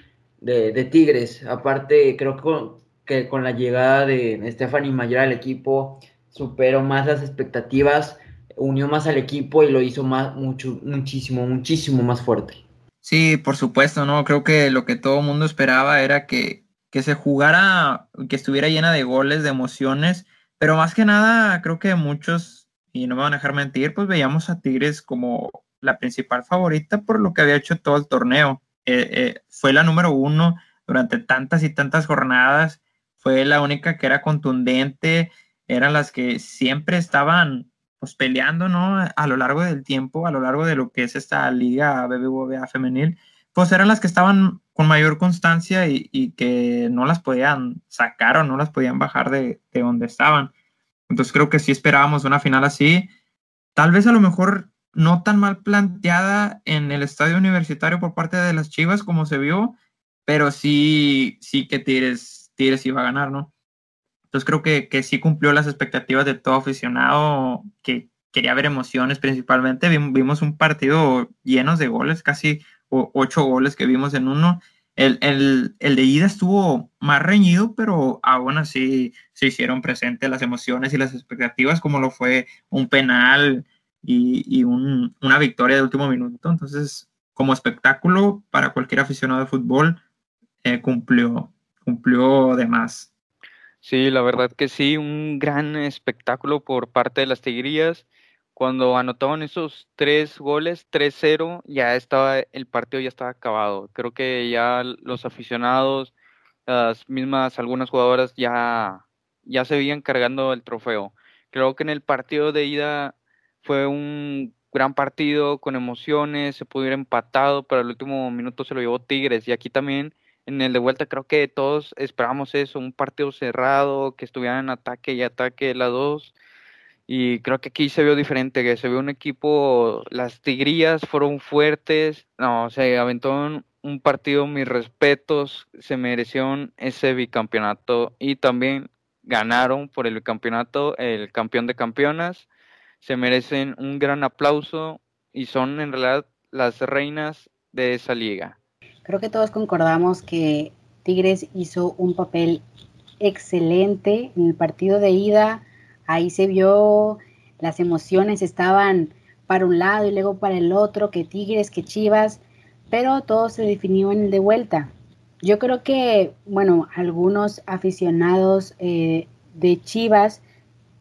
de, 0.46 0.84
Tigres. 0.84 1.44
Aparte, 1.46 2.16
creo 2.16 2.80
que 3.04 3.28
con, 3.28 3.44
la 3.44 3.52
llegada 3.52 4.06
de 4.06 4.50
Stephanie 4.52 4.92
Mayor 4.92 5.20
al 5.20 5.32
equipo, 5.32 6.00
superó 6.28 6.82
más 6.82 7.06
las 7.06 7.22
expectativas, 7.22 8.18
unió 8.56 8.88
más 8.88 9.06
al 9.06 9.16
equipo 9.16 9.62
y 9.62 9.70
lo 9.70 9.80
hizo 9.80 10.02
más, 10.04 10.34
mucho, 10.34 10.78
muchísimo, 10.82 11.46
muchísimo 11.46 12.02
más 12.02 12.22
fuerte. 12.22 12.54
Sí, 13.00 13.36
por 13.36 13.56
supuesto, 13.56 14.04
¿no? 14.04 14.24
Creo 14.24 14.42
que 14.42 14.70
lo 14.70 14.84
que 14.84 14.96
todo 14.96 15.20
el 15.20 15.26
mundo 15.26 15.44
esperaba 15.44 16.00
era 16.00 16.26
que, 16.26 16.64
que 16.90 17.02
se 17.02 17.14
jugara, 17.14 18.08
que 18.28 18.36
estuviera 18.36 18.68
llena 18.68 18.92
de 18.92 19.04
goles, 19.04 19.42
de 19.42 19.50
emociones, 19.50 20.26
pero 20.58 20.76
más 20.76 20.94
que 20.94 21.04
nada, 21.04 21.60
creo 21.62 21.78
que 21.78 21.94
muchos 21.94 22.68
y 22.92 23.06
no 23.06 23.14
me 23.14 23.22
van 23.22 23.34
a 23.34 23.36
dejar 23.36 23.52
mentir, 23.52 23.94
pues 23.94 24.08
veíamos 24.08 24.48
a 24.48 24.60
Tigres 24.60 25.02
como 25.02 25.50
la 25.80 25.98
principal 25.98 26.44
favorita 26.44 27.02
por 27.02 27.20
lo 27.20 27.34
que 27.34 27.42
había 27.42 27.56
hecho 27.56 27.78
todo 27.78 27.96
el 27.96 28.08
torneo. 28.08 28.62
Eh, 28.86 29.10
eh, 29.12 29.40
fue 29.48 29.72
la 29.72 29.82
número 29.82 30.12
uno 30.12 30.56
durante 30.86 31.18
tantas 31.18 31.62
y 31.62 31.70
tantas 31.70 32.06
jornadas, 32.06 32.80
fue 33.16 33.44
la 33.44 33.60
única 33.60 33.98
que 33.98 34.06
era 34.06 34.22
contundente, 34.22 35.32
eran 35.66 35.92
las 35.92 36.12
que 36.12 36.38
siempre 36.38 36.96
estaban 36.96 37.70
pues 37.98 38.14
peleando, 38.14 38.68
¿no? 38.68 39.04
A 39.16 39.26
lo 39.26 39.36
largo 39.36 39.62
del 39.62 39.82
tiempo, 39.82 40.26
a 40.26 40.30
lo 40.30 40.40
largo 40.40 40.64
de 40.64 40.76
lo 40.76 40.92
que 40.92 41.02
es 41.02 41.16
esta 41.16 41.50
liga 41.50 42.06
BBVA 42.06 42.66
femenil, 42.68 43.18
pues 43.52 43.72
eran 43.72 43.88
las 43.88 44.00
que 44.00 44.06
estaban 44.06 44.60
con 44.72 44.86
mayor 44.86 45.18
constancia 45.18 45.88
y, 45.88 46.32
que 46.36 46.88
no 46.90 47.06
las 47.06 47.20
podían 47.20 47.82
sacar 47.88 48.36
o 48.36 48.44
no 48.44 48.56
las 48.56 48.70
podían 48.70 48.98
bajar 48.98 49.30
de, 49.30 49.60
de 49.72 49.80
donde 49.80 50.06
estaban. 50.06 50.52
Entonces 51.08 51.32
creo 51.32 51.48
que 51.48 51.58
sí 51.58 51.72
esperábamos 51.72 52.24
una 52.24 52.38
final 52.38 52.64
así. 52.64 53.08
Tal 53.74 53.90
vez 53.90 54.06
a 54.06 54.12
lo 54.12 54.20
mejor 54.20 54.70
no 54.96 55.22
tan 55.22 55.38
mal 55.38 55.58
planteada 55.58 56.62
en 56.64 56.90
el 56.90 57.02
estadio 57.02 57.36
universitario 57.36 58.00
por 58.00 58.14
parte 58.14 58.36
de 58.36 58.52
las 58.52 58.70
Chivas 58.70 59.02
como 59.02 59.26
se 59.26 59.38
vio, 59.38 59.74
pero 60.24 60.50
sí, 60.50 61.38
sí 61.40 61.68
que 61.68 61.78
Tigres, 61.78 62.50
Tigres 62.56 62.84
iba 62.86 63.02
a 63.02 63.04
ganar, 63.04 63.30
¿no? 63.30 63.54
Entonces 64.24 64.44
creo 64.44 64.62
que, 64.62 64.88
que 64.88 65.02
sí 65.02 65.20
cumplió 65.20 65.52
las 65.52 65.66
expectativas 65.66 66.24
de 66.24 66.34
todo 66.34 66.54
aficionado 66.56 67.62
que 67.82 68.08
quería 68.32 68.54
ver 68.54 68.66
emociones 68.66 69.18
principalmente. 69.18 69.88
Vimos 69.88 70.42
un 70.42 70.56
partido 70.56 71.30
lleno 71.44 71.76
de 71.76 71.88
goles, 71.88 72.22
casi 72.22 72.62
ocho 72.88 73.44
goles 73.44 73.76
que 73.76 73.86
vimos 73.86 74.14
en 74.14 74.28
uno 74.28 74.60
el, 74.96 75.76
de 75.78 76.02
ida 76.02 76.26
estuvo 76.26 76.90
más 76.98 77.22
reñido, 77.22 77.74
pero 77.74 78.18
aún 78.22 78.56
así 78.56 79.12
se 79.34 79.46
hicieron 79.46 79.82
presentes 79.82 80.30
las 80.30 80.42
emociones 80.42 80.94
y 80.94 80.96
las 80.96 81.14
expectativas, 81.14 81.80
como 81.80 82.00
lo 82.00 82.10
fue 82.10 82.46
un 82.70 82.88
penal 82.88 83.66
y, 84.06 84.64
una 84.64 85.38
victoria 85.38 85.76
de 85.76 85.82
último 85.82 86.08
minuto. 86.08 86.50
Entonces, 86.50 87.08
como 87.34 87.52
espectáculo 87.52 88.42
para 88.50 88.72
cualquier 88.72 89.00
aficionado 89.00 89.40
de 89.40 89.46
fútbol, 89.46 90.02
eh, 90.64 90.80
cumplió, 90.80 91.52
cumplió 91.84 92.56
de 92.56 92.66
más. 92.66 93.12
Sí, 93.80 94.10
la 94.10 94.22
verdad 94.22 94.50
que 94.52 94.68
sí, 94.68 94.96
un 94.96 95.38
gran 95.38 95.76
espectáculo 95.76 96.64
por 96.64 96.90
parte 96.90 97.20
de 97.20 97.26
las 97.26 97.40
Tigrillas. 97.40 98.06
Cuando 98.54 98.96
anotaban 98.96 99.42
esos 99.42 99.88
tres 99.96 100.38
goles, 100.38 100.86
3-0, 100.90 101.62
ya 101.66 101.94
estaba, 101.94 102.38
el 102.38 102.66
partido 102.66 103.00
ya 103.02 103.08
estaba 103.08 103.30
acabado. 103.30 103.90
Creo 103.92 104.12
que 104.12 104.48
ya 104.50 104.82
los 104.82 105.26
aficionados, 105.26 106.14
las 106.66 107.08
mismas 107.08 107.58
algunas 107.58 107.90
jugadoras 107.90 108.34
ya, 108.36 109.04
ya 109.42 109.64
se 109.64 109.76
veían 109.76 110.00
cargando 110.00 110.52
el 110.52 110.62
trofeo. 110.62 111.12
Creo 111.50 111.76
que 111.76 111.84
en 111.84 111.90
el 111.90 112.02
partido 112.02 112.52
de 112.52 112.64
ida 112.64 113.15
fue 113.66 113.86
un 113.86 114.54
gran 114.72 114.94
partido 114.94 115.58
con 115.58 115.76
emociones, 115.76 116.56
se 116.56 116.64
pudo 116.64 116.86
ir 116.86 116.92
empatado, 116.92 117.64
pero 117.64 117.80
al 117.80 117.88
último 117.88 118.30
minuto 118.30 118.64
se 118.64 118.74
lo 118.74 118.80
llevó 118.80 119.00
Tigres. 119.00 119.48
Y 119.48 119.52
aquí 119.52 119.70
también 119.70 120.14
en 120.46 120.62
el 120.62 120.72
de 120.72 120.78
vuelta 120.78 121.06
creo 121.06 121.24
que 121.24 121.48
todos 121.48 121.94
esperamos 121.98 122.54
eso, 122.54 122.78
un 122.78 122.92
partido 122.92 123.32
cerrado, 123.32 124.14
que 124.16 124.24
estuvieran 124.24 124.64
en 124.66 124.70
ataque 124.70 125.14
y 125.14 125.22
ataque 125.22 125.74
las 125.74 125.90
dos. 125.90 126.34
Y 127.08 127.40
creo 127.40 127.60
que 127.60 127.68
aquí 127.70 127.88
se 127.88 128.04
vio 128.04 128.16
diferente, 128.16 128.64
que 128.64 128.76
se 128.76 128.88
vio 128.88 128.98
un 128.98 129.08
equipo, 129.08 130.02
las 130.10 130.40
tigrillas 130.40 131.02
fueron 131.02 131.40
fuertes, 131.40 132.26
no, 132.38 132.70
se 132.70 132.98
aventó 132.98 133.32
un, 133.82 134.00
partido, 134.00 134.46
mis 134.48 134.66
respetos, 134.66 135.68
se 135.78 135.96
merecieron 135.96 136.72
ese 136.76 137.14
bicampeonato 137.14 138.16
y 138.18 138.36
también 138.36 138.90
ganaron 139.22 139.88
por 139.88 140.08
el 140.08 140.14
bicampeonato, 140.14 140.96
el 140.98 141.30
campeón 141.32 141.68
de 141.68 141.76
campeonas, 141.76 142.48
se 143.00 143.16
merecen 143.16 143.74
un 143.78 143.98
gran 143.98 144.24
aplauso 144.24 145.00
y 145.32 145.46
son 145.46 145.80
en 145.80 145.92
realidad 145.92 146.26
las 146.50 146.80
reinas 146.80 147.50
de 147.72 147.94
esa 147.94 148.14
liga. 148.14 148.58
Creo 149.02 149.20
que 149.20 149.28
todos 149.28 149.50
concordamos 149.50 150.22
que 150.22 150.72
Tigres 151.02 151.46
hizo 151.54 151.94
un 151.98 152.14
papel 152.14 152.62
excelente 153.20 154.32
en 154.36 154.48
el 154.48 154.54
partido 154.54 154.98
de 154.98 155.10
ida. 155.10 155.62
Ahí 156.06 156.30
se 156.30 156.46
vio 156.46 157.18
las 157.58 157.80
emociones 157.80 158.42
estaban 158.42 159.14
para 159.46 159.64
un 159.64 159.78
lado 159.78 160.06
y 160.06 160.12
luego 160.12 160.38
para 160.38 160.56
el 160.56 160.72
otro, 160.72 161.10
que 161.10 161.24
Tigres, 161.24 161.70
que 161.70 161.84
Chivas, 161.84 162.40
pero 162.90 163.20
todo 163.22 163.48
se 163.48 163.62
definió 163.62 164.12
en 164.12 164.24
el 164.24 164.30
de 164.30 164.38
vuelta. 164.38 164.90
Yo 165.40 165.58
creo 165.58 165.82
que, 165.82 166.32
bueno, 166.44 166.88
algunos 166.94 167.62
aficionados 167.66 168.74
eh, 168.78 169.28
de 169.54 169.80
Chivas 169.80 170.42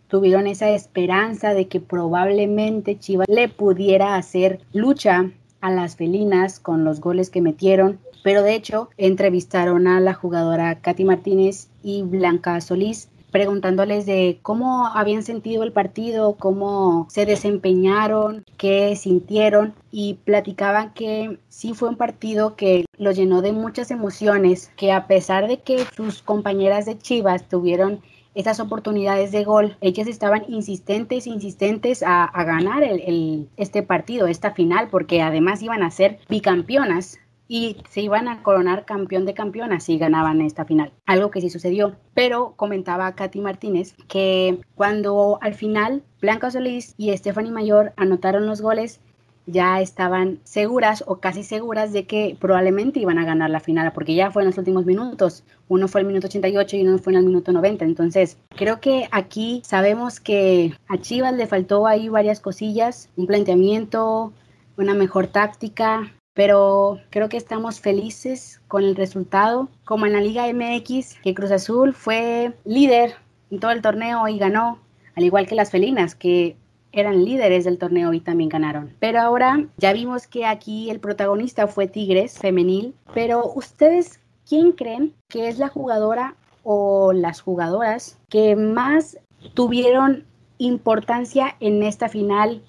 tuvieron 0.07 0.47
esa 0.47 0.69
esperanza 0.69 1.53
de 1.53 1.67
que 1.67 1.79
probablemente 1.79 2.97
Chivas 2.99 3.27
le 3.29 3.49
pudiera 3.49 4.15
hacer 4.15 4.59
lucha 4.73 5.31
a 5.61 5.71
las 5.71 5.95
felinas 5.95 6.59
con 6.59 6.83
los 6.83 6.99
goles 6.99 7.29
que 7.29 7.41
metieron, 7.41 7.99
pero 8.23 8.43
de 8.43 8.55
hecho 8.55 8.89
entrevistaron 8.97 9.87
a 9.87 9.99
la 9.99 10.13
jugadora 10.13 10.79
Katy 10.81 11.05
Martínez 11.05 11.69
y 11.83 12.03
Blanca 12.03 12.59
Solís 12.61 13.09
preguntándoles 13.35 14.05
de 14.05 14.39
cómo 14.43 14.87
habían 14.87 15.21
sentido 15.21 15.63
el 15.63 15.73
partido, 15.73 16.37
cómo 16.39 17.05
se 17.09 17.25
desempeñaron, 17.25 18.45
qué 18.55 18.95
sintieron 18.95 19.73
y 19.91 20.13
platicaban 20.23 20.93
que 20.93 21.37
sí 21.49 21.73
fue 21.73 21.89
un 21.89 21.97
partido 21.97 22.55
que 22.55 22.85
los 22.97 23.17
llenó 23.17 23.41
de 23.41 23.51
muchas 23.51 23.91
emociones, 23.91 24.71
que 24.77 24.93
a 24.93 25.07
pesar 25.07 25.49
de 25.49 25.57
que 25.59 25.83
sus 25.97 26.21
compañeras 26.21 26.85
de 26.85 26.97
Chivas 26.97 27.49
tuvieron 27.49 27.99
esas 28.35 28.59
oportunidades 28.59 29.31
de 29.31 29.43
gol. 29.43 29.77
Ellas 29.81 30.07
estaban 30.07 30.43
insistentes, 30.47 31.25
insistentes 31.25 32.03
a, 32.05 32.29
ganar 32.43 32.83
el, 32.83 33.49
este 33.57 33.81
partido, 33.81 34.27
esta 34.27 34.51
final, 34.51 34.89
porque 34.89 35.21
además 35.21 35.61
iban 35.63 35.81
a 35.81 35.89
ser 35.89 36.19
bicampeonas 36.29 37.19
y 37.47 37.77
se 37.89 38.01
iban 38.01 38.27
a 38.27 38.41
coronar 38.43 38.85
campeón 38.85 39.25
de 39.25 39.33
campeonas 39.33 39.83
si 39.83 39.97
ganaban 39.97 40.41
esta 40.41 40.65
final. 40.65 40.91
Algo 41.05 41.31
que 41.31 41.41
sí 41.41 41.49
sucedió. 41.49 41.95
Pero 42.13 42.53
comentaba 42.55 43.13
Katy 43.13 43.39
Martínez 43.39 43.95
que 44.07 44.59
cuando 44.75 45.37
al 45.41 45.53
final 45.53 46.03
Blanca 46.21 46.49
Solís 46.51 46.95
y 46.97 47.15
Stephanie 47.15 47.51
Mayor 47.51 47.93
anotaron 47.97 48.47
los 48.47 48.61
goles, 48.61 48.99
ya 49.47 49.81
estaban 49.81 50.39
seguras 50.43 51.03
o 51.07 51.17
casi 51.17 51.43
seguras 51.43 51.93
de 51.93 52.05
que 52.05 52.35
probablemente 52.39 52.99
iban 52.99 53.17
a 53.17 53.25
ganar 53.25 53.49
la 53.49 53.59
final, 53.59 53.91
porque 53.93 54.15
ya 54.15 54.31
fue 54.31 54.41
en 54.43 54.47
los 54.47 54.57
últimos 54.57 54.85
minutos. 54.85 55.43
Uno 55.67 55.87
fue 55.87 56.01
el 56.01 56.07
minuto 56.07 56.27
88 56.27 56.77
y 56.77 56.87
uno 56.87 56.97
fue 56.97 57.13
en 57.13 57.19
el 57.19 57.25
minuto 57.25 57.51
90. 57.51 57.85
Entonces, 57.85 58.37
creo 58.49 58.79
que 58.79 59.07
aquí 59.11 59.61
sabemos 59.65 60.19
que 60.19 60.73
a 60.87 60.97
Chivas 60.97 61.33
le 61.33 61.47
faltó 61.47 61.87
ahí 61.87 62.09
varias 62.09 62.39
cosillas, 62.39 63.09
un 63.15 63.27
planteamiento, 63.27 64.33
una 64.77 64.93
mejor 64.93 65.27
táctica, 65.27 66.11
pero 66.33 66.99
creo 67.09 67.29
que 67.29 67.37
estamos 67.37 67.79
felices 67.79 68.61
con 68.67 68.83
el 68.83 68.95
resultado. 68.95 69.69
Como 69.85 70.05
en 70.05 70.13
la 70.13 70.21
Liga 70.21 70.51
MX, 70.51 71.19
que 71.23 71.33
Cruz 71.33 71.51
Azul 71.51 71.93
fue 71.93 72.53
líder 72.65 73.15
en 73.51 73.59
todo 73.59 73.71
el 73.71 73.81
torneo 73.81 74.27
y 74.27 74.37
ganó, 74.37 74.79
al 75.15 75.23
igual 75.23 75.47
que 75.47 75.55
las 75.55 75.71
felinas, 75.71 76.15
que 76.15 76.57
eran 76.95 77.25
líderes 77.25 77.65
del 77.65 77.77
torneo 77.77 78.13
y 78.13 78.21
también 78.21 78.49
ganaron. 78.49 78.93
Pero 78.99 79.19
ahora 79.19 79.65
ya 79.77 79.93
vimos 79.93 80.27
que 80.27 80.45
aquí 80.45 80.89
el 80.89 80.99
protagonista 80.99 81.67
fue 81.67 81.87
Tigres 81.87 82.39
femenil, 82.39 82.95
pero 83.13 83.51
ustedes, 83.53 84.19
¿quién 84.47 84.71
creen 84.71 85.13
que 85.27 85.49
es 85.49 85.59
la 85.59 85.67
jugadora 85.67 86.35
o 86.63 87.13
las 87.13 87.41
jugadoras 87.41 88.17
que 88.29 88.55
más 88.55 89.19
tuvieron 89.53 90.23
importancia 90.57 91.55
en 91.59 91.83
esta 91.83 92.09
final 92.09 92.63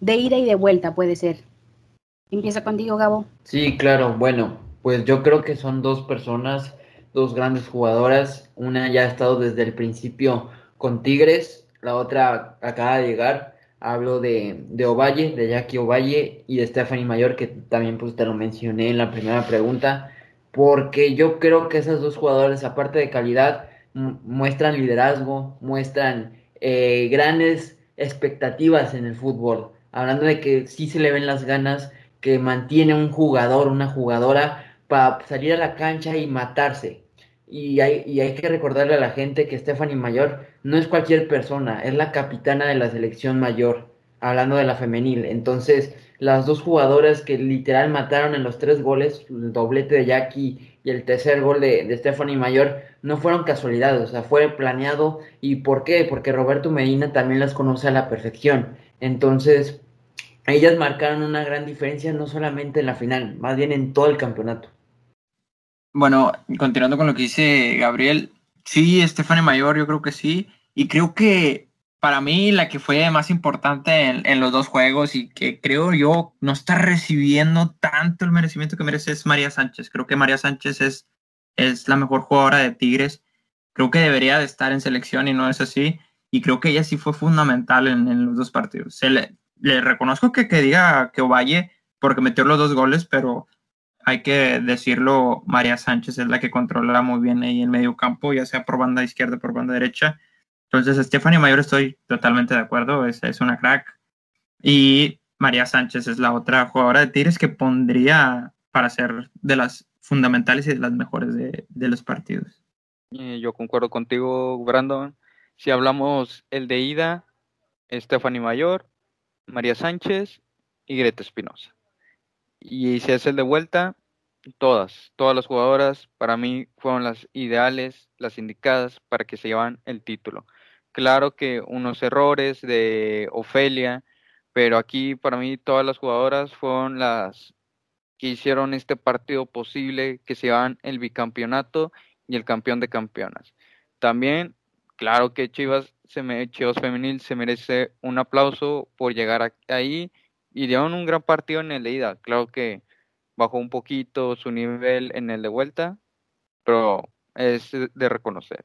de 0.00 0.16
ida 0.16 0.36
y 0.38 0.44
de 0.44 0.54
vuelta, 0.54 0.94
puede 0.94 1.14
ser? 1.14 1.44
Empieza 2.30 2.64
contigo, 2.64 2.96
Gabo. 2.96 3.26
Sí, 3.44 3.76
claro, 3.76 4.16
bueno, 4.18 4.58
pues 4.82 5.04
yo 5.04 5.22
creo 5.22 5.42
que 5.42 5.56
son 5.56 5.82
dos 5.82 6.02
personas, 6.02 6.74
dos 7.12 7.34
grandes 7.34 7.68
jugadoras. 7.68 8.50
Una 8.56 8.90
ya 8.90 9.02
ha 9.02 9.06
estado 9.06 9.38
desde 9.38 9.62
el 9.62 9.74
principio 9.74 10.48
con 10.76 11.02
Tigres, 11.02 11.66
la 11.80 11.96
otra 11.96 12.58
acaba 12.60 12.98
de 12.98 13.08
llegar. 13.08 13.57
Hablo 13.80 14.20
de, 14.20 14.64
de 14.68 14.86
Ovalle, 14.86 15.34
de 15.36 15.48
Jackie 15.48 15.78
Ovalle 15.78 16.44
y 16.46 16.56
de 16.56 16.66
Stephanie 16.66 17.04
Mayor, 17.04 17.36
que 17.36 17.46
también 17.46 17.98
pues 17.98 18.16
te 18.16 18.24
lo 18.24 18.34
mencioné 18.34 18.88
en 18.90 18.98
la 18.98 19.10
primera 19.10 19.46
pregunta, 19.46 20.10
porque 20.50 21.14
yo 21.14 21.38
creo 21.38 21.68
que 21.68 21.78
esas 21.78 22.00
dos 22.00 22.16
jugadores, 22.16 22.64
aparte 22.64 22.98
de 22.98 23.10
calidad, 23.10 23.68
muestran 23.94 24.76
liderazgo, 24.76 25.56
muestran 25.60 26.32
eh, 26.60 27.08
grandes 27.10 27.78
expectativas 27.96 28.94
en 28.94 29.06
el 29.06 29.14
fútbol. 29.16 29.72
Hablando 29.92 30.24
de 30.24 30.40
que 30.40 30.66
sí 30.66 30.88
se 30.88 31.00
le 31.00 31.12
ven 31.12 31.26
las 31.26 31.44
ganas 31.44 31.92
que 32.20 32.38
mantiene 32.38 32.94
un 32.94 33.10
jugador, 33.10 33.68
una 33.68 33.88
jugadora, 33.88 34.76
para 34.88 35.24
salir 35.26 35.52
a 35.52 35.56
la 35.58 35.76
cancha 35.76 36.16
y 36.16 36.26
matarse. 36.26 37.04
Y 37.50 37.80
hay, 37.80 38.02
y 38.06 38.20
hay 38.20 38.34
que 38.34 38.48
recordarle 38.48 38.94
a 38.94 39.00
la 39.00 39.10
gente 39.10 39.48
que 39.48 39.58
Stephanie 39.58 39.96
Mayor 39.96 40.46
no 40.62 40.76
es 40.76 40.86
cualquier 40.86 41.28
persona, 41.28 41.82
es 41.82 41.94
la 41.94 42.12
capitana 42.12 42.66
de 42.66 42.74
la 42.74 42.90
selección 42.90 43.40
mayor, 43.40 43.88
hablando 44.20 44.56
de 44.56 44.64
la 44.64 44.76
femenil. 44.76 45.24
Entonces, 45.24 45.94
las 46.18 46.46
dos 46.46 46.60
jugadoras 46.60 47.22
que 47.22 47.38
literal 47.38 47.90
mataron 47.90 48.34
en 48.34 48.42
los 48.42 48.58
tres 48.58 48.82
goles, 48.82 49.24
el 49.30 49.52
doblete 49.52 49.94
de 49.94 50.04
Jackie 50.06 50.78
y 50.84 50.90
el 50.90 51.04
tercer 51.04 51.40
gol 51.40 51.60
de, 51.60 51.84
de 51.84 51.96
Stephanie 51.96 52.36
Mayor, 52.36 52.82
no 53.02 53.16
fueron 53.16 53.44
casualidades, 53.44 54.02
o 54.02 54.06
sea, 54.08 54.22
fue 54.22 54.48
planeado. 54.50 55.20
¿Y 55.40 55.56
por 55.56 55.84
qué? 55.84 56.04
Porque 56.08 56.32
Roberto 56.32 56.70
Medina 56.70 57.12
también 57.12 57.40
las 57.40 57.54
conoce 57.54 57.88
a 57.88 57.92
la 57.92 58.08
perfección. 58.08 58.76
Entonces, 59.00 59.80
ellas 60.46 60.76
marcaron 60.78 61.22
una 61.22 61.44
gran 61.44 61.66
diferencia 61.66 62.12
no 62.12 62.26
solamente 62.26 62.80
en 62.80 62.86
la 62.86 62.94
final, 62.94 63.36
más 63.36 63.56
bien 63.56 63.70
en 63.70 63.92
todo 63.92 64.06
el 64.06 64.16
campeonato. 64.16 64.70
Bueno, 65.92 66.32
continuando 66.58 66.96
con 66.96 67.06
lo 67.06 67.14
que 67.14 67.22
dice 67.22 67.76
Gabriel, 67.78 68.32
sí, 68.64 69.00
Estefane 69.00 69.42
Mayor, 69.42 69.78
yo 69.78 69.86
creo 69.86 70.02
que 70.02 70.12
sí. 70.12 70.48
Y 70.74 70.88
creo 70.88 71.14
que 71.14 71.68
para 72.00 72.20
mí 72.20 72.52
la 72.52 72.68
que 72.68 72.78
fue 72.78 73.10
más 73.10 73.30
importante 73.30 74.04
en, 74.04 74.40
los 74.40 74.52
dos 74.52 74.68
juegos 74.68 75.16
y 75.16 75.28
que 75.28 75.60
creo 75.60 75.92
yo 75.92 76.34
no 76.40 76.52
está 76.52 76.76
recibiendo 76.76 77.74
tanto 77.80 78.24
el 78.24 78.30
merecimiento 78.30 78.76
que 78.76 78.84
merece 78.84 79.12
es 79.12 79.26
María 79.26 79.50
Sánchez. 79.50 79.90
Creo 79.90 80.06
que 80.06 80.16
María 80.16 80.38
Sánchez 80.38 80.80
es, 80.80 81.08
es 81.56 81.88
la 81.88 81.96
mejor 81.96 82.20
jugadora 82.20 82.58
de 82.58 82.70
Tigres. 82.70 83.22
Creo 83.72 83.90
que 83.90 83.98
debería 83.98 84.38
de 84.38 84.44
estar 84.44 84.72
en 84.72 84.80
selección 84.80 85.26
y 85.26 85.32
no 85.32 85.48
es 85.48 85.60
así. 85.60 85.98
Y 86.30 86.42
creo 86.42 86.60
que 86.60 86.68
ella 86.68 86.84
sí 86.84 86.98
fue 86.98 87.14
fundamental 87.14 87.88
en, 87.88 88.26
los 88.26 88.36
dos 88.36 88.50
partidos. 88.50 89.00
Le 89.60 89.80
reconozco 89.80 90.30
que, 90.30 90.46
que 90.46 90.60
diga 90.62 91.10
que 91.12 91.22
Ovalle 91.22 91.72
porque 91.98 92.20
metió 92.20 92.44
los 92.44 92.58
dos 92.58 92.74
goles, 92.74 93.06
pero 93.06 93.48
hay 94.08 94.22
que 94.22 94.60
decirlo, 94.60 95.42
María 95.46 95.76
Sánchez 95.76 96.18
es 96.18 96.26
la 96.26 96.40
que 96.40 96.50
controla 96.50 97.02
muy 97.02 97.20
bien 97.20 97.42
ahí 97.42 97.62
el 97.62 97.68
medio 97.68 97.96
campo, 97.96 98.32
ya 98.32 98.46
sea 98.46 98.64
por 98.64 98.78
banda 98.78 99.04
izquierda 99.04 99.36
o 99.36 99.38
por 99.38 99.52
banda 99.52 99.74
derecha. 99.74 100.18
Entonces, 100.70 101.06
Stephanie 101.06 101.38
Mayor 101.38 101.60
estoy 101.60 101.98
totalmente 102.06 102.54
de 102.54 102.60
acuerdo, 102.60 103.06
es, 103.06 103.22
es 103.22 103.40
una 103.40 103.58
crack. 103.58 103.98
Y 104.62 105.20
María 105.38 105.66
Sánchez 105.66 106.08
es 106.08 106.18
la 106.18 106.32
otra 106.32 106.66
jugadora 106.66 107.00
de 107.00 107.06
Tigres 107.08 107.38
que 107.38 107.48
pondría 107.48 108.52
para 108.70 108.90
ser 108.90 109.30
de 109.34 109.56
las 109.56 109.88
fundamentales 110.00 110.66
y 110.66 110.70
de 110.70 110.78
las 110.78 110.92
mejores 110.92 111.34
de, 111.34 111.66
los 111.88 112.02
partidos. 112.02 112.62
Yo 113.10 113.52
concuerdo 113.52 113.90
contigo, 113.90 114.62
Brandon. 114.64 115.16
Si 115.56 115.70
hablamos 115.70 116.44
el 116.50 116.68
de 116.68 116.80
ida, 116.80 117.24
Stephanie 117.90 118.40
Mayor, 118.40 118.88
María 119.46 119.74
Sánchez 119.74 120.40
y 120.86 120.96
Greta 120.96 121.22
Espinosa. 121.22 121.74
Y 122.60 123.00
si 123.00 123.12
es 123.12 123.26
el 123.26 123.36
de 123.36 123.42
vuelta, 123.42 123.96
todas, 124.58 125.12
todas 125.16 125.34
las 125.34 125.46
jugadoras 125.46 126.08
para 126.18 126.36
mí 126.36 126.68
fueron 126.78 127.04
las 127.04 127.28
ideales, 127.32 128.08
las 128.18 128.38
indicadas 128.38 129.00
para 129.08 129.24
que 129.24 129.36
se 129.36 129.48
llevan 129.48 129.80
el 129.84 130.02
título. 130.02 130.46
Claro 130.92 131.36
que 131.36 131.60
unos 131.66 132.02
errores 132.02 132.60
de 132.60 133.28
Ofelia, 133.32 134.04
pero 134.52 134.78
aquí 134.78 135.14
para 135.14 135.36
mí 135.36 135.56
todas 135.56 135.86
las 135.86 135.98
jugadoras 135.98 136.52
fueron 136.54 136.98
las 136.98 137.54
que 138.18 138.28
hicieron 138.28 138.74
este 138.74 138.96
partido 138.96 139.46
posible, 139.46 140.20
que 140.24 140.34
se 140.34 140.48
llevan 140.48 140.78
el 140.82 140.98
bicampeonato 140.98 141.92
y 142.26 142.36
el 142.36 142.44
campeón 142.44 142.80
de 142.80 142.88
campeonas. 142.88 143.54
También, 144.00 144.56
claro 144.96 145.34
que 145.34 145.50
Chivas, 145.50 145.94
se 146.08 146.22
me, 146.22 146.50
Chivas 146.50 146.76
Femenil 146.80 147.20
se 147.20 147.36
merece 147.36 147.92
un 148.00 148.18
aplauso 148.18 148.88
por 148.96 149.14
llegar 149.14 149.54
ahí 149.68 150.10
y 150.58 150.66
dieron 150.66 150.92
un 150.92 151.06
gran 151.06 151.22
partido 151.22 151.60
en 151.60 151.70
el 151.70 151.84
de 151.84 151.92
ida. 151.92 152.16
Claro 152.16 152.48
que 152.48 152.82
bajó 153.36 153.58
un 153.58 153.70
poquito 153.70 154.34
su 154.34 154.50
nivel 154.50 155.12
en 155.14 155.30
el 155.30 155.40
de 155.40 155.48
vuelta, 155.48 155.98
pero 156.64 157.04
es 157.36 157.70
de 157.70 158.08
reconocer. 158.08 158.64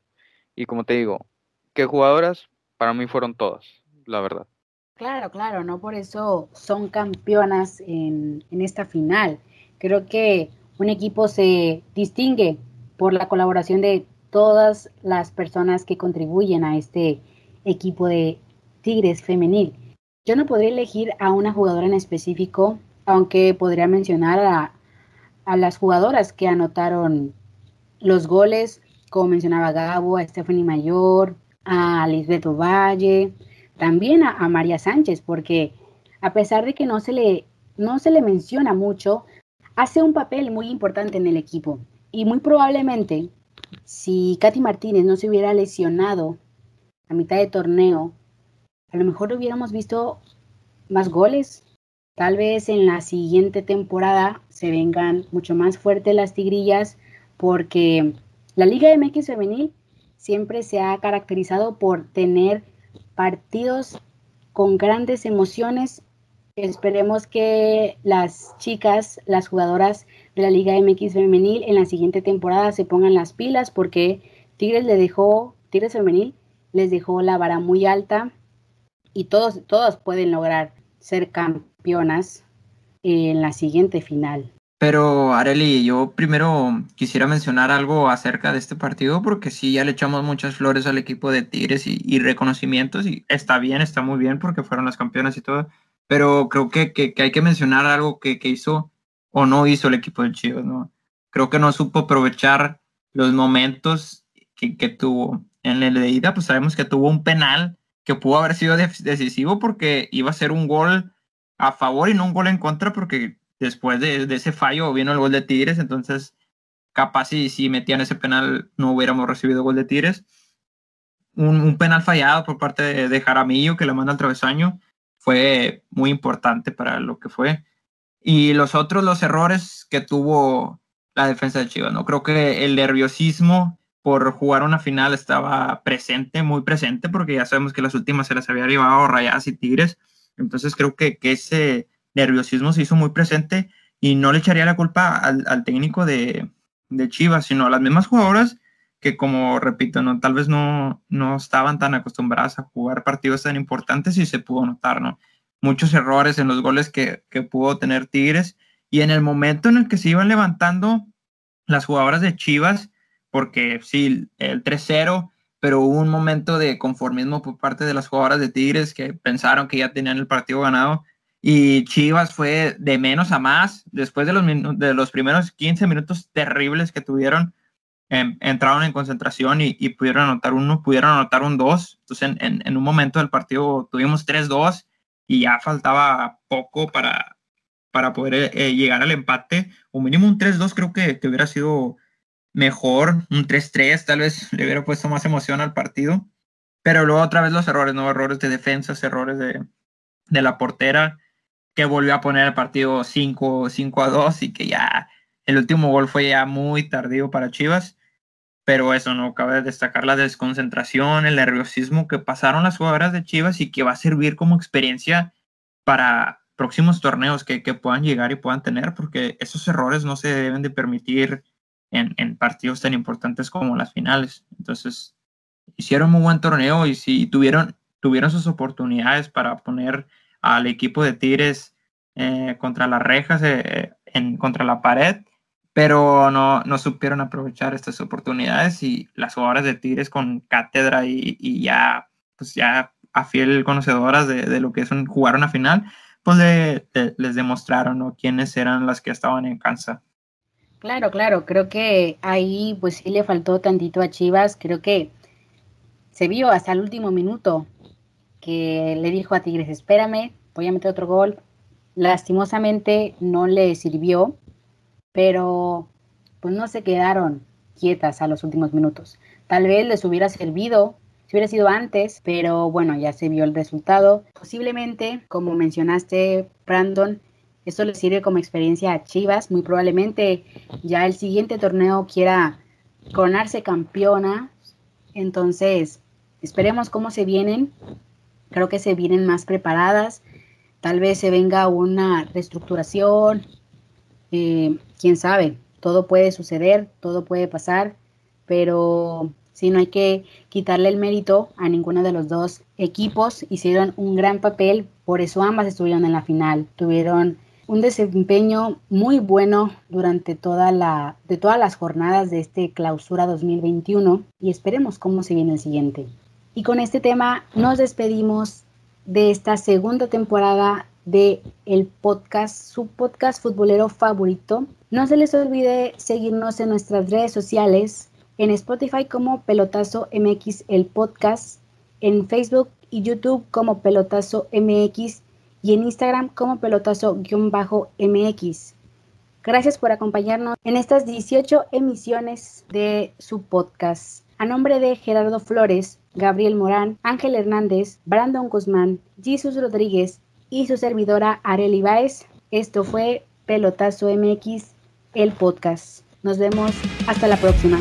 Y 0.56 0.66
como 0.66 0.86
te 0.86 0.96
digo, 0.96 1.28
¿qué 1.74 1.86
jugadoras? 1.86 2.50
Para 2.78 2.96
mí 2.96 3.06
fueron 3.06 3.36
todas, 3.36 3.64
la 4.08 4.22
verdad. 4.22 4.48
Claro, 4.96 5.30
claro, 5.30 5.64
no 5.64 5.80
por 5.80 5.94
eso 5.94 6.50
son 6.54 6.88
campeonas 6.90 7.80
en, 7.82 8.44
en 8.50 8.62
esta 8.64 8.86
final. 8.86 9.38
Creo 9.78 10.08
que 10.08 10.50
un 10.80 10.90
equipo 10.90 11.28
se 11.28 11.84
distingue 11.94 12.58
por 12.98 13.14
la 13.14 13.30
colaboración 13.30 13.82
de 13.82 14.08
todas 14.32 14.90
las 15.04 15.30
personas 15.30 15.86
que 15.86 15.98
contribuyen 15.98 16.64
a 16.64 16.76
este 16.76 17.20
equipo 17.66 18.08
de 18.08 18.40
Tigres 18.82 19.22
femenil. 19.22 19.93
Yo 20.26 20.36
no 20.36 20.46
podría 20.46 20.70
elegir 20.70 21.12
a 21.20 21.32
una 21.32 21.52
jugadora 21.52 21.86
en 21.86 21.94
específico 21.94 22.80
aunque 23.06 23.54
podría 23.54 23.88
mencionar 23.88 24.40
a, 24.40 25.58
las 25.58 25.78
jugadoras 25.78 26.32
que 26.32 26.48
anotaron 26.48 27.34
los 28.00 28.28
goles, 28.28 28.82
como 29.10 29.28
mencionaba 29.28 29.74
Gabo, 29.74 30.18
a 30.18 30.24
Stephanie 30.26 30.64
Mayor, 30.64 31.36
a 31.66 32.08
Lisbeth 32.08 32.46
Valle, 32.46 33.34
también 33.78 34.24
a, 34.24 34.48
María 34.48 34.80
Sánchez, 34.80 35.22
porque 35.22 35.74
a 36.22 36.32
pesar 36.32 36.64
de 36.64 36.74
que 36.74 36.86
no 36.86 37.02
se, 37.02 37.12
le, 37.12 37.46
no 37.76 38.00
se 38.00 38.10
le 38.10 38.22
menciona 38.22 38.74
mucho, 38.74 39.26
hace 39.76 40.02
un 40.02 40.14
papel 40.14 40.52
muy 40.52 40.70
importante 40.70 41.18
en 41.18 41.28
el 41.28 41.36
equipo. 41.36 41.80
Y 42.12 42.24
muy 42.24 42.40
probablemente, 42.40 43.30
si 43.84 44.38
Katy 44.40 44.62
Martínez 44.62 45.04
no 45.04 45.18
se 45.18 45.28
hubiera 45.28 45.54
lesionado 45.54 46.38
a 47.10 47.14
mitad 47.14 47.36
de 47.36 47.48
torneo, 47.48 48.14
a 48.94 48.98
lo 48.98 49.04
mejor 49.04 49.34
hubiéramos 49.34 49.74
visto 49.74 50.22
más 50.88 51.10
goles, 51.10 51.64
Tal 52.16 52.38
vez 52.38 52.70
en 52.70 52.86
la 52.86 53.02
siguiente 53.02 53.64
temporada 53.64 54.44
se 54.50 54.70
vengan 54.70 55.26
mucho 55.32 55.56
más 55.56 55.80
fuertes 55.80 56.14
las 56.14 56.36
tigrillas 56.36 57.00
porque 57.38 58.14
la 58.56 58.68
Liga 58.68 58.96
MX 58.96 59.26
femenil 59.26 59.74
siempre 60.16 60.62
se 60.62 60.80
ha 60.80 60.96
caracterizado 61.00 61.80
por 61.80 62.06
tener 62.06 62.64
partidos 63.16 64.00
con 64.52 64.78
grandes 64.78 65.26
emociones. 65.26 66.04
Esperemos 66.56 67.26
que 67.26 67.98
las 68.04 68.56
chicas, 68.60 69.20
las 69.26 69.48
jugadoras 69.48 70.06
de 70.36 70.44
la 70.44 70.52
Liga 70.52 70.80
MX 70.80 71.14
femenil 71.14 71.64
en 71.64 71.74
la 71.74 71.86
siguiente 71.86 72.22
temporada 72.22 72.72
se 72.74 72.86
pongan 72.86 73.16
las 73.16 73.34
pilas 73.34 73.72
porque 73.72 74.22
Tigres 74.58 74.86
le 74.86 74.98
dejó, 74.98 75.56
Tigres 75.72 75.94
femenil 75.94 76.36
les 76.74 76.92
dejó 76.92 77.24
la 77.24 77.40
vara 77.40 77.60
muy 77.60 77.88
alta 77.88 78.32
y 79.14 79.26
todos, 79.26 79.66
todos 79.68 79.98
pueden 79.98 80.32
lograr 80.32 80.74
ser 81.00 81.32
campeonas 81.32 82.44
en 83.04 83.42
la 83.42 83.52
siguiente 83.52 84.02
final. 84.02 84.52
Pero 84.80 85.34
Areli, 85.34 85.86
yo 85.86 86.12
primero 86.14 86.84
quisiera 86.96 87.26
mencionar 87.26 87.72
algo 87.72 88.10
acerca 88.10 88.52
de 88.52 88.60
este 88.60 88.76
partido 88.76 89.22
porque 89.22 89.50
sí, 89.50 89.72
ya 89.72 89.86
le 89.86 89.92
echamos 89.92 90.24
muchas 90.24 90.56
flores 90.56 90.86
al 90.88 90.98
equipo 90.98 91.32
de 91.32 91.42
Tigres 91.42 91.88
y, 91.88 92.20
reconocimientos 92.20 93.06
y 93.06 93.26
está 93.30 93.60
bien, 93.60 93.82
está 93.82 94.02
muy 94.02 94.20
bien 94.20 94.40
porque 94.40 94.64
fueron 94.64 94.86
las 94.86 94.98
campeonas 94.98 95.38
y 95.38 95.42
todo, 95.42 95.70
pero 96.08 96.50
creo 96.50 96.70
que, 96.70 96.92
que, 96.92 97.14
hay 97.18 97.32
que 97.32 97.42
mencionar 97.42 97.86
algo 97.86 98.20
que, 98.20 98.40
que, 98.40 98.50
hizo 98.50 98.92
o 99.32 99.46
no 99.46 99.68
hizo 99.68 99.88
el 99.88 99.94
equipo 99.94 100.22
de 100.24 100.34
Chivas, 100.34 100.66
¿no? 100.66 100.92
Creo 101.30 101.50
que 101.50 101.60
no 101.60 101.72
supo 101.72 102.00
aprovechar 102.00 102.82
los 103.14 103.32
momentos 103.32 104.26
que, 104.56 104.76
que 104.76 104.90
tuvo. 104.90 105.46
En 105.66 105.80
la 105.80 106.08
ida, 106.08 106.34
pues 106.34 106.48
sabemos 106.48 106.76
que 106.76 106.84
tuvo 106.84 107.08
un 107.08 107.24
penal 107.24 107.78
que 108.04 108.16
pudo 108.16 108.40
haber 108.40 108.56
sido 108.56 108.78
decisivo 108.78 109.60
porque 109.60 110.10
iba 110.12 110.30
a 110.30 110.34
ser 110.34 110.52
un 110.52 110.68
gol 110.68 111.14
a 111.58 111.72
favor 111.72 112.10
y 112.10 112.14
no 112.14 112.26
un 112.26 112.34
gol 112.34 112.48
en 112.48 112.58
contra 112.58 112.94
porque 112.94 113.38
después 113.60 114.00
de, 114.00 114.24
ese 114.24 114.52
fallo 114.52 114.94
vino 114.94 115.12
el 115.12 115.20
gol 115.20 115.32
de 115.32 115.42
Tigres, 115.42 115.80
entonces 115.80 116.36
capaz 116.92 117.26
si, 117.26 117.50
si 117.50 117.70
metían 117.70 118.02
ese 118.02 118.16
penal 118.16 118.72
no 118.78 118.92
hubiéramos 118.92 119.28
recibido 119.28 119.64
gol 119.64 119.76
de 119.76 119.86
Tigres. 119.86 120.26
Un, 121.36 121.78
penal 121.78 122.04
fallado 122.04 122.44
por 122.44 122.58
parte 122.58 123.10
de, 123.10 123.22
Jaramillo 123.22 123.78
que 123.78 123.86
le 123.86 123.94
manda 123.94 124.12
al 124.12 124.18
travesaño 124.18 124.80
fue 125.18 125.84
muy 125.90 126.10
importante 126.12 126.72
para 126.72 127.00
lo 127.00 127.20
que 127.20 127.30
fue. 127.30 127.64
Y 128.22 128.54
los 128.54 128.76
otros, 128.76 129.04
los 129.04 129.24
errores 129.24 129.88
que 129.90 130.02
tuvo 130.02 130.82
la 131.16 131.28
defensa 131.28 131.60
de 131.60 131.68
Chivas, 131.68 131.94
¿no? 131.94 132.06
Creo 132.06 132.24
que 132.24 132.66
el 132.66 132.76
nerviosismo 132.76 133.80
por 134.04 134.34
jugar 134.34 134.64
una 134.64 134.80
final 134.80 135.14
estaba 135.14 135.82
presente, 135.84 136.44
muy 136.44 136.62
presente, 136.62 137.08
porque 137.08 137.36
ya 137.36 137.46
sabemos 137.46 137.72
que 137.72 137.82
las 137.82 137.96
últimas 137.96 138.28
se 138.28 138.36
las 138.36 138.50
había 138.50 138.68
llevado 138.68 139.08
Rayas 139.08 139.48
y 139.48 139.54
Tigres. 139.54 139.98
Entonces 140.38 140.76
creo 140.76 140.96
que, 140.96 141.18
ese 141.22 141.88
nerviosismo 142.14 142.74
se 142.74 142.82
hizo 142.82 142.98
muy 142.98 143.10
presente 143.12 143.70
y 144.02 144.16
no 144.16 144.34
le 144.34 144.40
echaría 144.40 144.66
la 144.66 144.76
culpa 144.76 145.18
al, 145.18 145.64
técnico 145.64 146.06
de, 146.06 146.50
Chivas, 147.08 147.48
sino 147.48 147.66
a 147.66 147.70
las 147.70 147.82
mismas 147.82 148.06
jugadoras 148.06 148.58
que 149.00 149.18
como 149.18 149.60
repito, 149.60 150.02
no, 150.02 150.20
tal 150.20 150.34
vez 150.34 150.48
no, 150.48 151.04
no 151.10 151.36
estaban 151.36 151.80
tan 151.80 151.94
acostumbradas 151.94 152.60
a 152.60 152.64
jugar 152.64 153.04
partidos 153.04 153.44
tan 153.44 153.56
importantes 153.56 154.18
y 154.18 154.26
se 154.26 154.40
pudo 154.40 154.66
notar, 154.66 155.02
¿no? 155.02 155.20
Muchos 155.62 155.94
errores 155.94 156.40
en 156.40 156.48
los 156.48 156.62
goles 156.62 156.90
que, 156.90 157.24
que 157.30 157.42
pudo 157.42 157.78
tener 157.80 158.06
Tigres 158.06 158.58
y 158.90 159.02
en 159.02 159.12
el 159.12 159.22
momento 159.22 159.70
en 159.70 159.78
el 159.78 159.88
que 159.88 159.98
se 159.98 160.10
iban 160.10 160.28
levantando 160.28 161.06
las 161.66 161.86
jugadoras 161.86 162.22
de 162.22 162.36
Chivas, 162.36 162.92
porque 163.34 163.80
sí, 163.82 164.30
el 164.38 164.64
3-0, 164.64 165.32
pero 165.60 165.82
hubo 165.82 166.00
un 166.00 166.08
momento 166.08 166.60
de 166.60 166.78
conformismo 166.78 167.42
por 167.42 167.58
parte 167.58 167.84
de 167.84 167.96
las 167.96 168.08
jugadoras 168.08 168.40
de 168.40 168.50
Tigres 168.50 168.94
que 168.94 169.16
pensaron 169.16 169.68
que 169.68 169.78
ya 169.78 169.92
tenían 169.92 170.18
el 170.18 170.28
partido 170.28 170.62
ganado 170.62 171.04
y 171.42 171.84
Chivas 171.86 172.36
fue 172.36 172.76
de 172.78 173.00
menos 173.00 173.32
a 173.32 173.40
más. 173.40 173.86
Después 173.92 174.28
de 174.28 174.34
los, 174.34 174.46
de 174.78 174.94
los 174.94 175.10
primeros 175.10 175.52
15 175.52 175.88
minutos 175.88 176.30
terribles 176.32 176.92
que 176.92 177.02
tuvieron, 177.02 177.56
em, 178.10 178.38
entraron 178.40 178.84
en 178.84 178.94
concentración 178.94 179.62
y, 179.62 179.74
pudieron 179.90 180.26
anotar 180.26 180.54
uno, 180.54 180.84
pudieron 180.84 181.10
anotar 181.10 181.42
un 181.42 181.58
dos. 181.58 181.98
Entonces, 182.02 182.38
en, 182.40 182.78
un 182.78 182.84
momento 182.84 183.18
del 183.18 183.32
partido 183.32 183.90
tuvimos 183.92 184.28
3-2 184.28 184.86
y 185.26 185.40
ya 185.40 185.60
faltaba 185.60 186.40
poco 186.48 186.92
para, 186.92 187.36
para 187.90 188.14
poder 188.14 188.52
eh, 188.54 188.76
llegar 188.76 189.02
al 189.02 189.12
empate. 189.12 189.72
O 189.90 190.02
mínimo 190.02 190.28
un 190.28 190.38
3-2 190.38 190.76
creo 190.76 190.94
que, 190.94 191.20
que 191.20 191.28
hubiera 191.28 191.48
sido 191.48 191.98
mejor, 192.54 193.26
un 193.30 193.48
3-3, 193.48 194.06
tal 194.06 194.20
vez 194.20 194.54
le 194.54 194.64
hubiera 194.64 194.86
puesto 194.86 195.10
más 195.10 195.26
emoción 195.26 195.60
al 195.62 195.74
partido. 195.74 196.28
Pero 196.84 197.06
luego 197.06 197.22
otra 197.22 197.42
vez 197.42 197.52
los 197.52 197.68
errores, 197.68 197.94
¿no? 197.94 198.10
Errores 198.10 198.40
de 198.40 198.50
defensa, 198.50 198.94
errores 199.06 199.40
de, 199.40 199.66
de 200.28 200.42
la 200.42 200.58
portera, 200.58 201.20
que 201.76 201.86
volvió 201.86 202.14
a 202.14 202.22
poner 202.22 202.48
el 202.48 202.54
partido 202.54 203.04
5, 203.04 203.70
5 203.70 204.04
a 204.04 204.10
2 204.10 204.44
y 204.44 204.54
que 204.54 204.68
ya 204.68 205.10
el 205.46 205.58
último 205.58 205.92
gol 205.92 206.08
fue 206.08 206.30
ya 206.30 206.46
muy 206.46 206.90
tardío 206.90 207.32
para 207.32 207.52
Chivas. 207.52 207.98
Pero 208.66 208.94
eso 208.94 209.14
no 209.14 209.34
cabe 209.34 209.62
destacar 209.62 210.06
la 210.06 210.16
desconcentración, 210.16 211.26
el 211.26 211.36
nerviosismo 211.36 212.08
que 212.08 212.20
pasaron 212.20 212.64
las 212.64 212.78
jugadoras 212.78 213.12
de 213.12 213.24
Chivas 213.24 213.60
y 213.60 213.72
que 213.72 213.84
va 213.84 213.92
a 213.92 213.98
servir 213.98 214.36
como 214.38 214.56
experiencia 214.56 215.34
para 215.84 216.44
próximos 216.56 217.02
torneos 217.02 217.44
que, 217.44 217.62
que 217.62 217.74
puedan 217.74 218.04
llegar 218.04 218.32
y 218.32 218.36
puedan 218.36 218.64
tener, 218.64 218.94
porque 218.94 219.38
esos 219.42 219.68
errores 219.68 220.06
no 220.06 220.16
se 220.16 220.34
deben 220.34 220.62
de 220.62 220.70
permitir 220.70 221.44
en, 221.94 222.38
partidos 222.38 222.82
tan 222.82 222.94
importantes 222.94 223.50
como 223.50 223.76
las 223.76 223.94
finales. 223.94 224.46
Entonces, 224.58 225.16
hicieron 225.78 226.12
muy 226.12 226.22
buen 226.22 226.42
torneo 226.42 226.86
y 226.86 226.96
sí 226.96 227.28
tuvieron, 227.28 227.76
tuvieron 228.00 228.32
sus 228.32 228.48
oportunidades 228.48 229.30
para 229.30 229.58
poner 229.58 230.08
al 230.42 230.68
equipo 230.68 231.04
de 231.04 231.14
Tigres 231.14 231.76
eh, 232.16 232.58
contra 232.60 232.88
las 232.88 233.02
rejas, 233.02 233.42
eh, 233.44 233.94
en, 234.06 234.38
contra 234.38 234.66
la 234.66 234.82
pared, 234.82 235.22
pero 235.72 236.32
no, 236.32 236.62
no 236.64 236.78
supieron 236.78 237.22
aprovechar 237.22 237.74
estas 237.74 238.02
oportunidades 238.02 238.84
y 238.84 239.10
las 239.16 239.36
jugadoras 239.36 239.64
de 239.64 239.76
Tigres 239.76 240.10
con 240.10 240.42
cátedra 240.42 241.06
y, 241.06 241.62
ya, 241.62 242.10
pues 242.36 242.56
ya 242.56 242.94
a 243.14 243.26
fiel 243.26 243.64
conocedoras 243.64 244.28
de, 244.28 244.60
lo 244.60 244.72
que 244.74 244.82
es 244.82 244.92
un, 244.92 245.06
jugar 245.06 245.36
una 245.36 245.50
final, 245.50 245.86
pues 246.24 246.38
les 246.38 247.36
demostraron 247.36 248.00
¿no? 248.00 248.16
quiénes 248.20 248.56
eran 248.58 248.86
las 248.86 249.02
que 249.02 249.12
estaban 249.12 249.46
en 249.46 249.58
cansa. 249.58 250.02
Claro, 250.84 251.12
claro, 251.12 251.46
creo 251.46 251.70
que 251.70 252.18
ahí 252.22 252.78
pues 252.82 252.98
sí 252.98 253.10
le 253.10 253.24
faltó 253.24 253.62
tantito 253.62 254.02
a 254.02 254.10
Chivas, 254.10 254.58
creo 254.60 254.82
que 254.82 255.12
se 256.12 256.28
vio 256.28 256.50
hasta 256.50 256.74
el 256.74 256.82
último 256.82 257.10
minuto 257.10 257.66
que 258.42 258.98
le 259.00 259.10
dijo 259.10 259.34
a 259.34 259.40
Tigres, 259.40 259.70
espérame, 259.70 260.34
voy 260.54 260.68
a 260.68 260.74
meter 260.74 260.92
otro 260.92 261.08
gol. 261.08 261.40
Lastimosamente 261.96 263.16
no 263.22 263.48
le 263.48 263.74
sirvió 263.76 264.36
pero 265.14 265.88
pues 266.42 266.54
no 266.54 266.68
se 266.68 266.84
quedaron 266.84 267.46
quietas 267.80 268.22
a 268.22 268.28
los 268.28 268.44
últimos 268.44 268.74
minutos. 268.74 269.20
Tal 269.48 269.64
vez 269.64 269.88
les 269.88 270.04
hubiera 270.04 270.28
servido 270.28 270.98
si 271.28 271.38
hubiera 271.38 271.48
sido 271.48 271.70
antes, 271.70 272.20
pero 272.26 272.70
bueno, 272.70 272.98
ya 272.98 273.14
se 273.14 273.30
vio 273.30 273.46
el 273.46 273.56
resultado. 273.56 274.26
Posiblemente, 274.38 275.24
como 275.30 275.54
mencionaste, 275.54 276.50
Brandon, 276.66 277.22
esto 277.66 277.86
le 277.86 277.96
sirve 277.96 278.22
como 278.22 278.38
experiencia 278.38 278.94
a 278.94 279.04
Chivas. 279.04 279.52
Muy 279.52 279.62
probablemente 279.62 280.44
ya 280.84 281.06
el 281.06 281.14
siguiente 281.14 281.58
torneo 281.58 282.08
quiera 282.12 282.60
coronarse 283.14 283.64
campeona. 283.64 284.52
Entonces, 285.14 286.00
esperemos 286.42 286.90
cómo 286.90 287.12
se 287.12 287.26
vienen. 287.26 287.72
Creo 288.50 288.70
que 288.70 288.80
se 288.80 288.96
vienen 288.96 289.26
más 289.26 289.46
preparadas. 289.46 290.22
Tal 290.82 291.00
vez 291.00 291.20
se 291.20 291.32
venga 291.32 291.68
una 291.68 292.26
reestructuración. 292.26 293.46
Eh, 294.32 294.78
quién 295.00 295.16
sabe, 295.16 295.58
todo 295.80 296.08
puede 296.08 296.32
suceder, 296.32 296.90
todo 297.00 297.24
puede 297.24 297.48
pasar, 297.48 297.96
pero 298.46 299.32
si 299.54 299.70
no 299.70 299.80
hay 299.80 299.88
que 299.88 300.24
quitarle 300.50 300.90
el 300.90 300.98
mérito 300.98 301.50
a 301.56 301.70
ninguno 301.70 302.04
de 302.04 302.12
los 302.12 302.28
dos 302.28 302.64
equipos. 302.78 303.46
Hicieron 303.50 303.94
un 303.96 304.16
gran 304.16 304.40
papel, 304.40 304.88
por 305.06 305.22
eso 305.22 305.44
ambas 305.44 305.68
estuvieron 305.68 306.04
en 306.06 306.12
la 306.12 306.24
final. 306.24 306.68
Tuvieron 306.76 307.38
un 307.68 307.82
desempeño 307.82 308.80
muy 308.90 309.20
bueno 309.20 309.72
durante 309.90 310.36
toda 310.36 310.72
la, 310.72 311.16
de 311.28 311.38
todas 311.38 311.58
las 311.58 311.76
jornadas 311.76 312.30
de 312.30 312.40
este 312.40 312.72
clausura 312.72 313.26
2021 313.26 314.24
y 314.40 314.50
esperemos 314.50 315.00
cómo 315.00 315.24
se 315.24 315.36
viene 315.36 315.54
el 315.54 315.60
siguiente. 315.60 316.08
Y 316.56 316.64
con 316.64 316.80
este 316.80 317.00
tema 317.00 317.46
nos 317.56 317.78
despedimos 317.78 318.64
de 319.06 319.32
esta 319.32 319.58
segunda 319.58 320.08
temporada 320.08 320.88
de 321.06 321.42
el 321.66 321.88
podcast, 321.88 322.56
su 322.56 322.88
podcast 322.88 323.42
futbolero 323.42 323.90
favorito. 323.90 324.66
No 324.92 325.08
se 325.08 325.18
les 325.18 325.34
olvide 325.34 325.94
seguirnos 325.98 326.60
en 326.60 326.70
nuestras 326.70 327.10
redes 327.10 327.32
sociales, 327.32 328.10
en 328.38 328.52
Spotify 328.52 329.06
como 329.06 329.42
Pelotazo 329.42 330.08
MX 330.14 330.66
el 330.68 330.86
podcast, 330.86 331.60
en 332.02 332.28
Facebook 332.28 332.70
y 332.90 333.02
YouTube 333.02 333.44
como 333.50 333.80
Pelotazo 333.80 334.48
MX 334.54 335.23
y 335.64 335.74
en 335.74 335.84
Instagram 335.84 336.30
como 336.30 336.60
pelotazo-mx. 336.60 338.76
Gracias 339.44 339.78
por 339.80 339.92
acompañarnos 339.92 340.56
en 340.64 340.78
estas 340.78 341.06
18 341.06 341.66
emisiones 341.72 342.66
de 342.70 343.14
su 343.18 343.42
podcast. 343.42 344.24
A 344.38 344.46
nombre 344.46 344.80
de 344.80 344.96
Gerardo 344.96 345.40
Flores, 345.40 346.00
Gabriel 346.14 346.56
Morán, 346.56 347.00
Ángel 347.02 347.36
Hernández, 347.36 348.00
Brandon 348.06 348.50
Guzmán, 348.50 349.00
Jesus 349.22 349.60
Rodríguez 349.60 350.20
y 350.50 350.68
su 350.68 350.78
servidora 350.78 351.40
Arely 351.44 351.82
Baez, 351.82 352.26
esto 352.52 352.84
fue 352.84 353.26
Pelotazo 353.46 354.14
MX, 354.16 354.74
el 355.14 355.32
podcast. 355.32 356.06
Nos 356.22 356.38
vemos 356.38 356.72
hasta 357.08 357.28
la 357.28 357.38
próxima. 357.38 357.80